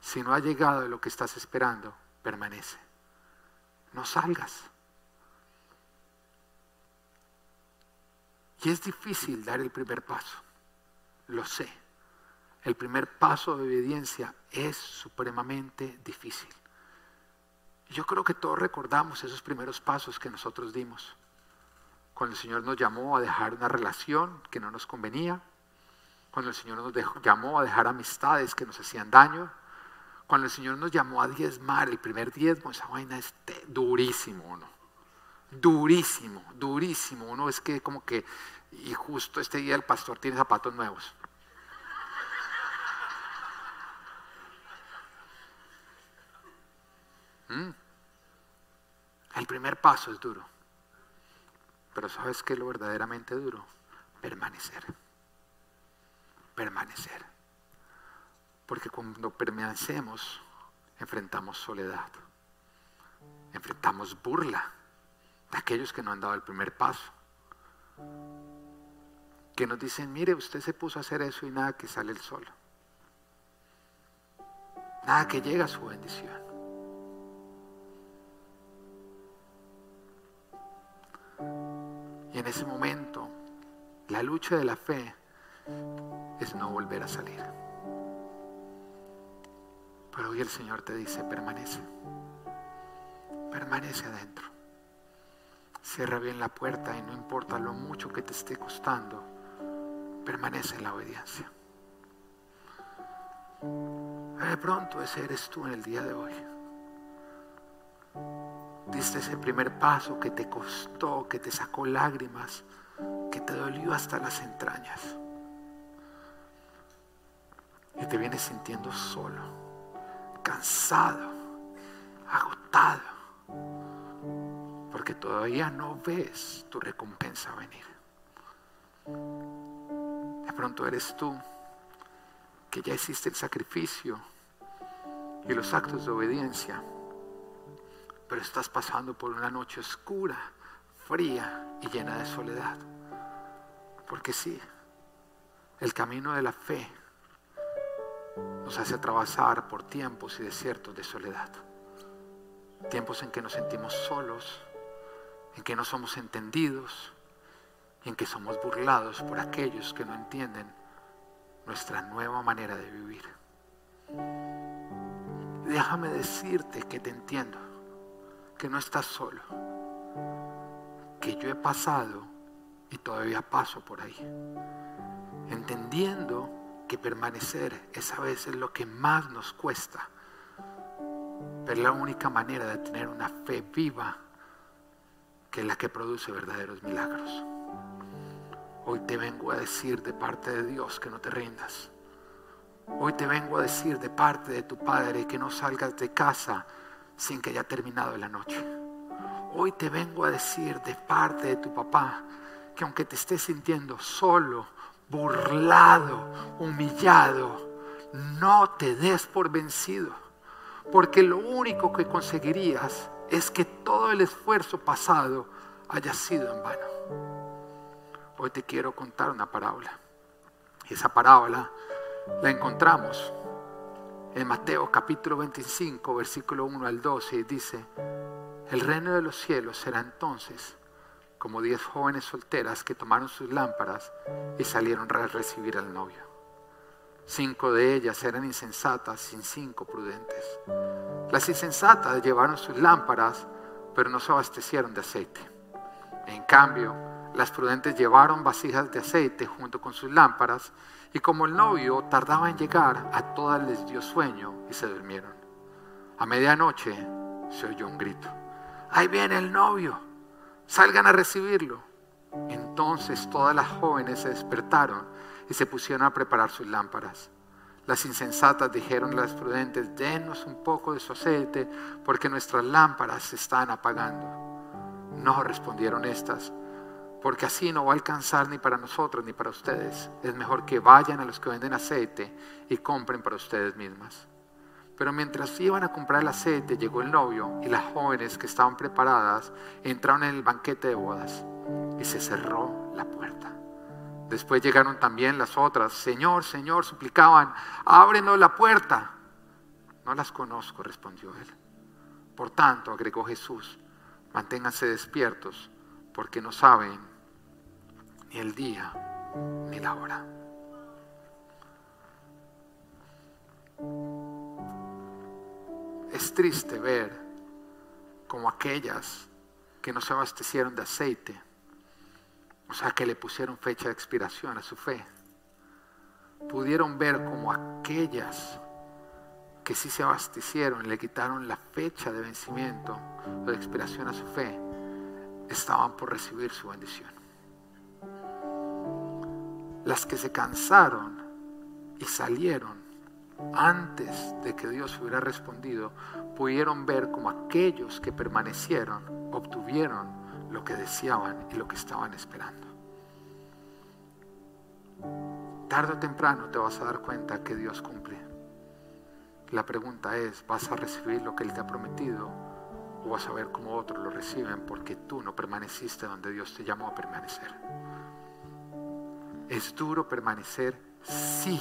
Si 0.00 0.20
no 0.20 0.34
ha 0.34 0.40
llegado 0.40 0.88
lo 0.88 1.00
que 1.00 1.08
estás 1.08 1.36
esperando, 1.36 1.94
permanece. 2.22 2.78
No 3.92 4.04
salgas. 4.04 4.71
Y 8.62 8.70
es 8.70 8.82
difícil 8.82 9.44
dar 9.44 9.60
el 9.60 9.70
primer 9.70 10.04
paso, 10.04 10.38
lo 11.28 11.44
sé. 11.44 11.68
El 12.62 12.76
primer 12.76 13.18
paso 13.18 13.56
de 13.56 13.64
obediencia 13.64 14.34
es 14.52 14.76
supremamente 14.76 15.98
difícil. 16.04 16.48
Yo 17.88 18.06
creo 18.06 18.22
que 18.22 18.34
todos 18.34 18.58
recordamos 18.58 19.24
esos 19.24 19.42
primeros 19.42 19.80
pasos 19.80 20.20
que 20.20 20.30
nosotros 20.30 20.72
dimos. 20.72 21.16
Cuando 22.14 22.36
el 22.36 22.40
Señor 22.40 22.62
nos 22.62 22.76
llamó 22.76 23.16
a 23.16 23.20
dejar 23.20 23.54
una 23.54 23.68
relación 23.68 24.40
que 24.48 24.60
no 24.60 24.70
nos 24.70 24.86
convenía, 24.86 25.42
cuando 26.30 26.50
el 26.50 26.54
Señor 26.54 26.78
nos 26.78 27.22
llamó 27.22 27.58
a 27.58 27.64
dejar 27.64 27.88
amistades 27.88 28.54
que 28.54 28.64
nos 28.64 28.78
hacían 28.78 29.10
daño, 29.10 29.50
cuando 30.28 30.46
el 30.46 30.50
Señor 30.52 30.78
nos 30.78 30.92
llamó 30.92 31.20
a 31.20 31.28
diezmar, 31.28 31.88
el 31.88 31.98
primer 31.98 32.32
diezmo, 32.32 32.70
esa 32.70 32.86
vaina 32.86 33.18
es 33.18 33.34
durísimo, 33.66 34.56
¿no? 34.56 34.81
Durísimo, 35.60 36.42
durísimo. 36.54 37.26
Uno 37.26 37.48
es 37.48 37.60
que 37.60 37.80
como 37.80 38.04
que, 38.04 38.24
y 38.72 38.94
justo 38.94 39.40
este 39.40 39.58
día 39.58 39.74
el 39.74 39.82
pastor 39.82 40.18
tiene 40.18 40.36
zapatos 40.36 40.74
nuevos. 40.74 41.14
¿Mm? 47.48 47.70
El 49.34 49.46
primer 49.46 49.80
paso 49.80 50.10
es 50.10 50.20
duro. 50.20 50.44
Pero 51.94 52.08
¿sabes 52.08 52.42
qué 52.42 52.54
es 52.54 52.58
lo 52.58 52.66
verdaderamente 52.66 53.34
duro? 53.34 53.64
Permanecer. 54.20 54.82
Permanecer. 56.54 57.22
Porque 58.64 58.88
cuando 58.88 59.30
permanecemos, 59.30 60.40
enfrentamos 60.98 61.58
soledad. 61.58 62.08
Enfrentamos 63.52 64.20
burla 64.22 64.72
aquellos 65.52 65.92
que 65.92 66.02
no 66.02 66.12
han 66.12 66.20
dado 66.20 66.34
el 66.34 66.42
primer 66.42 66.76
paso. 66.76 67.12
Que 69.54 69.66
nos 69.66 69.78
dicen, 69.78 70.12
mire, 70.12 70.34
usted 70.34 70.60
se 70.60 70.72
puso 70.72 70.98
a 70.98 71.00
hacer 71.00 71.22
eso 71.22 71.46
y 71.46 71.50
nada 71.50 71.74
que 71.74 71.86
sale 71.86 72.12
el 72.12 72.18
sol. 72.18 72.44
Nada 75.06 75.28
que 75.28 75.42
llega 75.42 75.66
a 75.66 75.68
su 75.68 75.84
bendición. 75.84 76.42
Y 82.32 82.38
en 82.38 82.46
ese 82.46 82.64
momento, 82.64 83.28
la 84.08 84.22
lucha 84.22 84.56
de 84.56 84.64
la 84.64 84.76
fe 84.76 85.14
es 86.40 86.54
no 86.54 86.70
volver 86.70 87.02
a 87.02 87.08
salir. 87.08 87.42
Pero 90.14 90.30
hoy 90.30 90.40
el 90.40 90.48
Señor 90.48 90.82
te 90.82 90.94
dice, 90.94 91.24
permanece. 91.24 91.80
Permanece 93.50 94.06
adentro. 94.06 94.51
Cierra 95.82 96.20
bien 96.20 96.38
la 96.38 96.48
puerta 96.48 96.96
y 96.96 97.02
no 97.02 97.12
importa 97.12 97.58
lo 97.58 97.72
mucho 97.72 98.08
que 98.08 98.22
te 98.22 98.32
esté 98.32 98.56
costando, 98.56 99.22
permanece 100.24 100.76
en 100.76 100.84
la 100.84 100.94
obediencia. 100.94 101.50
De 104.48 104.56
pronto 104.56 105.02
ese 105.02 105.24
eres 105.24 105.50
tú 105.50 105.66
en 105.66 105.72
el 105.72 105.82
día 105.82 106.02
de 106.02 106.12
hoy. 106.12 106.32
Diste 108.92 109.18
ese 109.18 109.36
primer 109.36 109.76
paso 109.78 110.20
que 110.20 110.30
te 110.30 110.48
costó, 110.48 111.26
que 111.28 111.40
te 111.40 111.50
sacó 111.50 111.84
lágrimas, 111.84 112.62
que 113.32 113.40
te 113.40 113.54
dolió 113.54 113.92
hasta 113.92 114.18
las 114.18 114.40
entrañas. 114.40 115.00
Y 118.00 118.06
te 118.06 118.16
vienes 118.16 118.40
sintiendo 118.40 118.92
solo, 118.92 119.42
cansado, 120.42 121.32
agotado 122.30 123.21
todavía 125.14 125.70
no 125.70 125.98
ves 126.04 126.66
tu 126.68 126.80
recompensa 126.80 127.54
venir. 127.54 127.84
De 130.46 130.52
pronto 130.52 130.86
eres 130.86 131.16
tú 131.16 131.36
que 132.70 132.82
ya 132.82 132.94
hiciste 132.94 133.28
el 133.28 133.34
sacrificio 133.34 134.20
y 135.48 135.54
los 135.54 135.74
actos 135.74 136.06
de 136.06 136.12
obediencia, 136.12 136.82
pero 138.28 138.40
estás 138.40 138.68
pasando 138.68 139.12
por 139.14 139.32
una 139.32 139.50
noche 139.50 139.80
oscura, 139.80 140.38
fría 141.06 141.76
y 141.80 141.88
llena 141.88 142.18
de 142.18 142.26
soledad. 142.26 142.78
Porque 144.08 144.32
sí, 144.32 144.60
El 145.80 145.92
camino 145.94 146.32
de 146.32 146.42
la 146.42 146.52
fe 146.52 146.88
nos 148.64 148.78
hace 148.78 148.94
atravesar 148.94 149.66
por 149.66 149.82
tiempos 149.82 150.38
y 150.38 150.44
desiertos 150.44 150.94
de 150.94 151.02
soledad. 151.02 151.50
Tiempos 152.88 153.22
en 153.24 153.32
que 153.32 153.42
nos 153.42 153.52
sentimos 153.54 153.92
solos, 153.92 154.62
en 155.56 155.62
que 155.62 155.76
no 155.76 155.84
somos 155.84 156.16
entendidos 156.16 157.12
en 158.04 158.16
que 158.16 158.26
somos 158.26 158.60
burlados 158.62 159.22
por 159.22 159.38
aquellos 159.38 159.94
que 159.94 160.04
no 160.04 160.14
entienden 160.14 160.66
nuestra 161.66 162.02
nueva 162.02 162.42
manera 162.42 162.76
de 162.76 162.90
vivir. 162.90 163.22
Déjame 165.66 166.08
decirte 166.08 166.82
que 166.82 167.00
te 167.00 167.10
entiendo, 167.10 167.58
que 168.58 168.68
no 168.68 168.78
estás 168.78 169.06
solo, 169.06 169.42
que 171.20 171.36
yo 171.36 171.48
he 171.50 171.54
pasado 171.54 172.24
y 172.90 172.98
todavía 172.98 173.40
paso 173.42 173.80
por 173.80 174.00
ahí, 174.00 174.16
entendiendo 175.50 176.50
que 176.88 176.98
permanecer 176.98 177.88
es 177.92 178.12
a 178.12 178.20
veces 178.20 178.56
lo 178.56 178.72
que 178.72 178.84
más 178.84 179.30
nos 179.30 179.52
cuesta, 179.52 180.08
pero 181.64 181.72
es 181.72 181.78
la 181.78 181.92
única 181.92 182.28
manera 182.28 182.66
de 182.66 182.78
tener 182.78 183.06
una 183.06 183.28
fe 183.28 183.62
viva 183.62 184.16
que 185.52 185.60
es 185.60 185.66
la 185.66 185.76
que 185.76 185.90
produce 185.90 186.32
verdaderos 186.32 186.82
milagros. 186.82 187.30
Hoy 188.86 189.00
te 189.00 189.18
vengo 189.18 189.52
a 189.52 189.56
decir 189.56 190.02
de 190.02 190.14
parte 190.14 190.50
de 190.50 190.62
Dios 190.64 190.98
que 190.98 191.10
no 191.10 191.20
te 191.20 191.28
rindas. 191.28 191.90
Hoy 192.86 193.12
te 193.12 193.26
vengo 193.26 193.58
a 193.58 193.62
decir 193.62 193.98
de 193.98 194.08
parte 194.08 194.50
de 194.50 194.62
tu 194.62 194.78
Padre 194.78 195.26
que 195.26 195.38
no 195.38 195.50
salgas 195.50 195.94
de 195.96 196.10
casa 196.10 196.66
sin 197.16 197.42
que 197.42 197.50
haya 197.50 197.64
terminado 197.64 198.16
la 198.16 198.30
noche. 198.30 198.64
Hoy 199.52 199.72
te 199.72 199.90
vengo 199.90 200.24
a 200.24 200.30
decir 200.30 200.80
de 200.80 200.94
parte 200.94 201.48
de 201.48 201.56
tu 201.56 201.72
papá 201.74 202.24
que 202.74 202.84
aunque 202.84 203.04
te 203.04 203.16
estés 203.16 203.42
sintiendo 203.42 203.98
solo, 203.98 204.66
burlado, 205.10 206.56
humillado, 206.60 207.70
no 208.40 208.70
te 208.70 208.96
des 208.96 209.26
por 209.26 209.50
vencido. 209.50 210.14
Porque 210.90 211.22
lo 211.22 211.36
único 211.36 211.92
que 211.92 212.06
conseguirías 212.06 213.10
es 213.32 213.50
que 213.50 213.64
todo 213.64 214.12
el 214.12 214.20
esfuerzo 214.20 214.76
pasado 214.78 215.46
haya 215.88 216.12
sido 216.12 216.54
en 216.54 216.62
vano. 216.62 216.86
Hoy 218.36 218.50
te 218.50 218.62
quiero 218.62 218.94
contar 218.94 219.30
una 219.30 219.50
parábola. 219.50 219.98
Esa 220.90 221.08
parábola 221.08 221.70
la 222.42 222.50
encontramos 222.50 223.32
en 224.34 224.46
Mateo 224.46 224.90
capítulo 224.90 225.38
25, 225.38 226.14
versículo 226.14 226.66
1 226.66 226.86
al 226.86 227.00
12, 227.00 227.36
y 227.36 227.42
dice, 227.44 227.82
el 228.70 228.80
reino 228.80 229.14
de 229.14 229.22
los 229.22 229.36
cielos 229.36 229.78
será 229.78 230.00
entonces 230.00 230.76
como 231.38 231.62
diez 231.62 231.82
jóvenes 231.82 232.24
solteras 232.24 232.84
que 232.84 232.94
tomaron 232.94 233.28
sus 233.28 233.50
lámparas 233.50 234.12
y 234.58 234.64
salieron 234.64 235.08
a 235.10 235.26
recibir 235.26 235.78
al 235.78 235.92
novio. 235.92 236.31
Cinco 237.24 237.72
de 237.72 237.94
ellas 237.94 238.22
eran 238.24 238.44
insensatas 238.44 239.32
y 239.32 239.42
cinco 239.42 239.84
prudentes. 239.84 240.44
Las 241.30 241.48
insensatas 241.48 242.22
llevaron 242.22 242.56
sus 242.56 242.76
lámparas, 242.76 243.46
pero 243.94 244.10
no 244.10 244.20
se 244.20 244.32
abastecieron 244.32 244.92
de 244.92 245.00
aceite. 245.00 245.40
En 246.26 246.42
cambio, 246.44 246.94
las 247.34 247.50
prudentes 247.50 247.96
llevaron 247.96 248.44
vasijas 248.44 248.90
de 248.90 248.98
aceite 248.98 249.46
junto 249.46 249.80
con 249.80 249.92
sus 249.92 250.10
lámparas, 250.10 250.72
y 251.12 251.20
como 251.20 251.46
el 251.46 251.54
novio 251.54 252.04
tardaba 252.10 252.50
en 252.50 252.56
llegar, 252.56 253.10
a 253.12 253.34
todas 253.34 253.66
les 253.66 253.86
dio 253.86 254.00
sueño 254.00 254.66
y 254.70 254.74
se 254.74 254.86
durmieron. 254.86 255.32
A 256.18 256.26
medianoche 256.26 256.94
se 257.50 257.66
oyó 257.66 257.86
un 257.86 257.98
grito. 257.98 258.28
Ahí 258.90 259.08
viene 259.08 259.38
el 259.38 259.52
novio 259.52 260.12
salgan 260.72 261.06
a 261.06 261.12
recibirlo. 261.12 261.82
Entonces 262.48 263.28
todas 263.28 263.54
las 263.54 263.68
jóvenes 263.68 264.20
se 264.20 264.30
despertaron 264.30 265.06
y 265.52 265.54
se 265.54 265.66
pusieron 265.66 266.06
a 266.06 266.14
preparar 266.14 266.50
sus 266.50 266.66
lámparas. 266.66 267.28
Las 267.86 268.06
insensatas 268.06 268.72
dijeron 268.72 269.12
a 269.12 269.20
las 269.20 269.34
prudentes, 269.34 269.94
denos 269.94 270.46
un 270.46 270.64
poco 270.64 270.94
de 270.94 270.98
su 270.98 271.12
aceite 271.12 271.68
porque 272.02 272.30
nuestras 272.30 272.64
lámparas 272.64 273.22
se 273.22 273.36
están 273.36 273.70
apagando. 273.70 274.26
No 275.14 275.44
respondieron 275.44 276.06
estas, 276.06 276.50
porque 277.20 277.44
así 277.44 277.70
no 277.70 277.84
va 277.84 277.92
a 277.92 277.94
alcanzar 277.96 278.48
ni 278.48 278.56
para 278.56 278.78
nosotros 278.78 279.26
ni 279.26 279.34
para 279.34 279.50
ustedes. 279.50 280.08
Es 280.22 280.34
mejor 280.34 280.64
que 280.64 280.78
vayan 280.78 281.20
a 281.20 281.26
los 281.26 281.38
que 281.38 281.50
venden 281.50 281.74
aceite 281.74 282.34
y 282.70 282.78
compren 282.78 283.20
para 283.20 283.36
ustedes 283.36 283.76
mismas. 283.76 284.26
Pero 284.96 285.12
mientras 285.12 285.60
iban 285.60 285.84
a 285.84 285.92
comprar 285.92 286.22
el 286.22 286.28
aceite, 286.28 286.78
llegó 286.78 287.02
el 287.02 287.10
novio 287.10 287.60
y 287.62 287.68
las 287.68 287.92
jóvenes 287.92 288.38
que 288.38 288.46
estaban 288.46 288.74
preparadas 288.74 289.52
entraron 289.84 290.22
en 290.22 290.34
el 290.34 290.42
banquete 290.42 290.88
de 290.88 290.94
bodas 290.94 291.44
y 292.00 292.04
se 292.06 292.22
cerró 292.22 292.90
la 292.94 293.04
puerta. 293.04 293.61
Después 294.32 294.62
llegaron 294.62 294.98
también 294.98 295.36
las 295.36 295.58
otras. 295.58 295.92
Señor, 295.92 296.42
Señor, 296.42 296.86
suplicaban, 296.86 297.52
ábrenos 297.84 298.38
la 298.38 298.54
puerta. 298.54 299.10
No 300.06 300.14
las 300.14 300.32
conozco, 300.32 300.82
respondió 300.82 301.36
él. 301.36 301.54
Por 302.34 302.48
tanto, 302.48 302.92
agregó 302.92 303.24
Jesús, 303.24 303.78
manténganse 304.32 304.86
despiertos 304.86 305.70
porque 306.14 306.40
no 306.40 306.50
saben 306.50 306.98
ni 308.30 308.38
el 308.38 308.54
día 308.54 308.90
ni 309.68 309.78
la 309.78 309.92
hora 309.92 310.24
es 316.10 316.32
triste 316.32 316.78
ver 316.78 317.20
como 318.26 318.48
aquellas 318.48 319.28
que 319.82 319.92
no 319.92 320.00
se 320.00 320.14
abastecieron 320.14 320.74
de 320.74 320.82
aceite, 320.82 321.38
o 322.72 322.74
sea, 322.74 322.92
que 322.92 323.04
le 323.04 323.14
pusieron 323.14 323.58
fecha 323.58 323.88
de 323.88 323.92
expiración 323.92 324.56
a 324.56 324.62
su 324.62 324.76
fe, 324.76 325.04
pudieron 326.48 326.96
ver 326.96 327.22
como 327.22 327.52
aquellas 327.52 328.58
que 329.62 329.74
sí 329.74 329.90
se 329.90 330.02
abastecieron 330.02 330.88
le 330.88 330.96
quitaron 330.96 331.46
la 331.46 331.56
fecha 331.56 332.10
de 332.10 332.22
vencimiento 332.22 332.98
o 333.42 333.50
de 333.50 333.54
expiración 333.54 334.08
a 334.08 334.14
su 334.14 334.24
fe, 334.24 334.58
estaban 335.50 335.98
por 335.98 336.12
recibir 336.12 336.50
su 336.50 336.70
bendición. 336.70 337.10
Las 339.84 340.06
que 340.06 340.16
se 340.16 340.32
cansaron 340.32 341.20
y 341.98 342.06
salieron 342.06 342.80
antes 343.52 344.34
de 344.42 344.56
que 344.56 344.66
Dios 344.68 344.98
hubiera 344.98 345.20
respondido, 345.20 345.92
pudieron 346.34 346.86
ver 346.86 347.10
como 347.10 347.28
aquellos 347.28 348.00
que 348.00 348.12
permanecieron 348.12 349.30
obtuvieron 349.30 350.21
lo 350.52 350.64
que 350.64 350.74
deseaban 350.74 351.46
y 351.50 351.54
lo 351.54 351.66
que 351.66 351.76
estaban 351.76 352.14
esperando. 352.14 352.66
Tarde 355.68 355.94
o 355.94 355.98
temprano 355.98 356.46
te 356.50 356.58
vas 356.58 356.80
a 356.80 356.84
dar 356.84 357.00
cuenta 357.00 357.42
que 357.42 357.56
Dios 357.56 357.80
cumple. 357.82 358.18
La 359.50 359.64
pregunta 359.64 360.16
es, 360.16 360.46
¿vas 360.46 360.70
a 360.70 360.76
recibir 360.76 361.22
lo 361.22 361.34
que 361.34 361.44
Él 361.44 361.52
te 361.52 361.60
ha 361.60 361.66
prometido 361.66 362.28
o 363.04 363.08
vas 363.08 363.26
a 363.26 363.32
ver 363.32 363.50
cómo 363.50 363.74
otros 363.74 363.98
lo 364.02 364.10
reciben 364.10 364.60
porque 364.66 364.96
tú 364.96 365.22
no 365.22 365.34
permaneciste 365.34 366.06
donde 366.06 366.30
Dios 366.30 366.54
te 366.54 366.64
llamó 366.64 366.88
a 366.88 366.94
permanecer? 366.94 367.52
¿Es 369.48 369.74
duro 369.74 370.08
permanecer? 370.08 370.78
Sí 371.02 371.60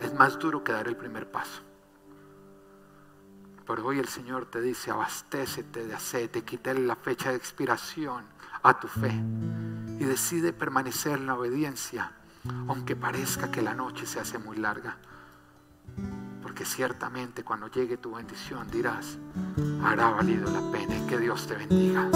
es 0.00 0.14
más 0.14 0.38
duro 0.38 0.64
que 0.64 0.72
dar 0.72 0.88
el 0.88 0.96
primer 0.96 1.30
paso. 1.30 1.62
Pero 3.70 3.86
hoy 3.86 4.00
el 4.00 4.08
Señor 4.08 4.46
te 4.46 4.60
dice, 4.60 4.90
abastécete 4.90 5.86
de 5.86 5.94
aceite, 5.94 6.42
quítale 6.42 6.80
la 6.80 6.96
fecha 6.96 7.30
de 7.30 7.36
expiración 7.36 8.24
a 8.64 8.80
tu 8.80 8.88
fe 8.88 9.12
y 9.96 10.04
decide 10.04 10.52
permanecer 10.52 11.12
en 11.12 11.26
la 11.26 11.36
obediencia, 11.36 12.10
aunque 12.66 12.96
parezca 12.96 13.48
que 13.48 13.62
la 13.62 13.72
noche 13.72 14.06
se 14.06 14.18
hace 14.18 14.38
muy 14.38 14.56
larga. 14.56 14.96
Porque 16.42 16.64
ciertamente 16.64 17.44
cuando 17.44 17.68
llegue 17.68 17.96
tu 17.96 18.16
bendición 18.16 18.68
dirás, 18.72 19.18
hará 19.84 20.10
valido 20.10 20.50
la 20.50 20.68
pena 20.72 20.96
y 20.96 21.06
que 21.06 21.18
Dios 21.18 21.46
te 21.46 21.54
bendiga. 21.54 22.10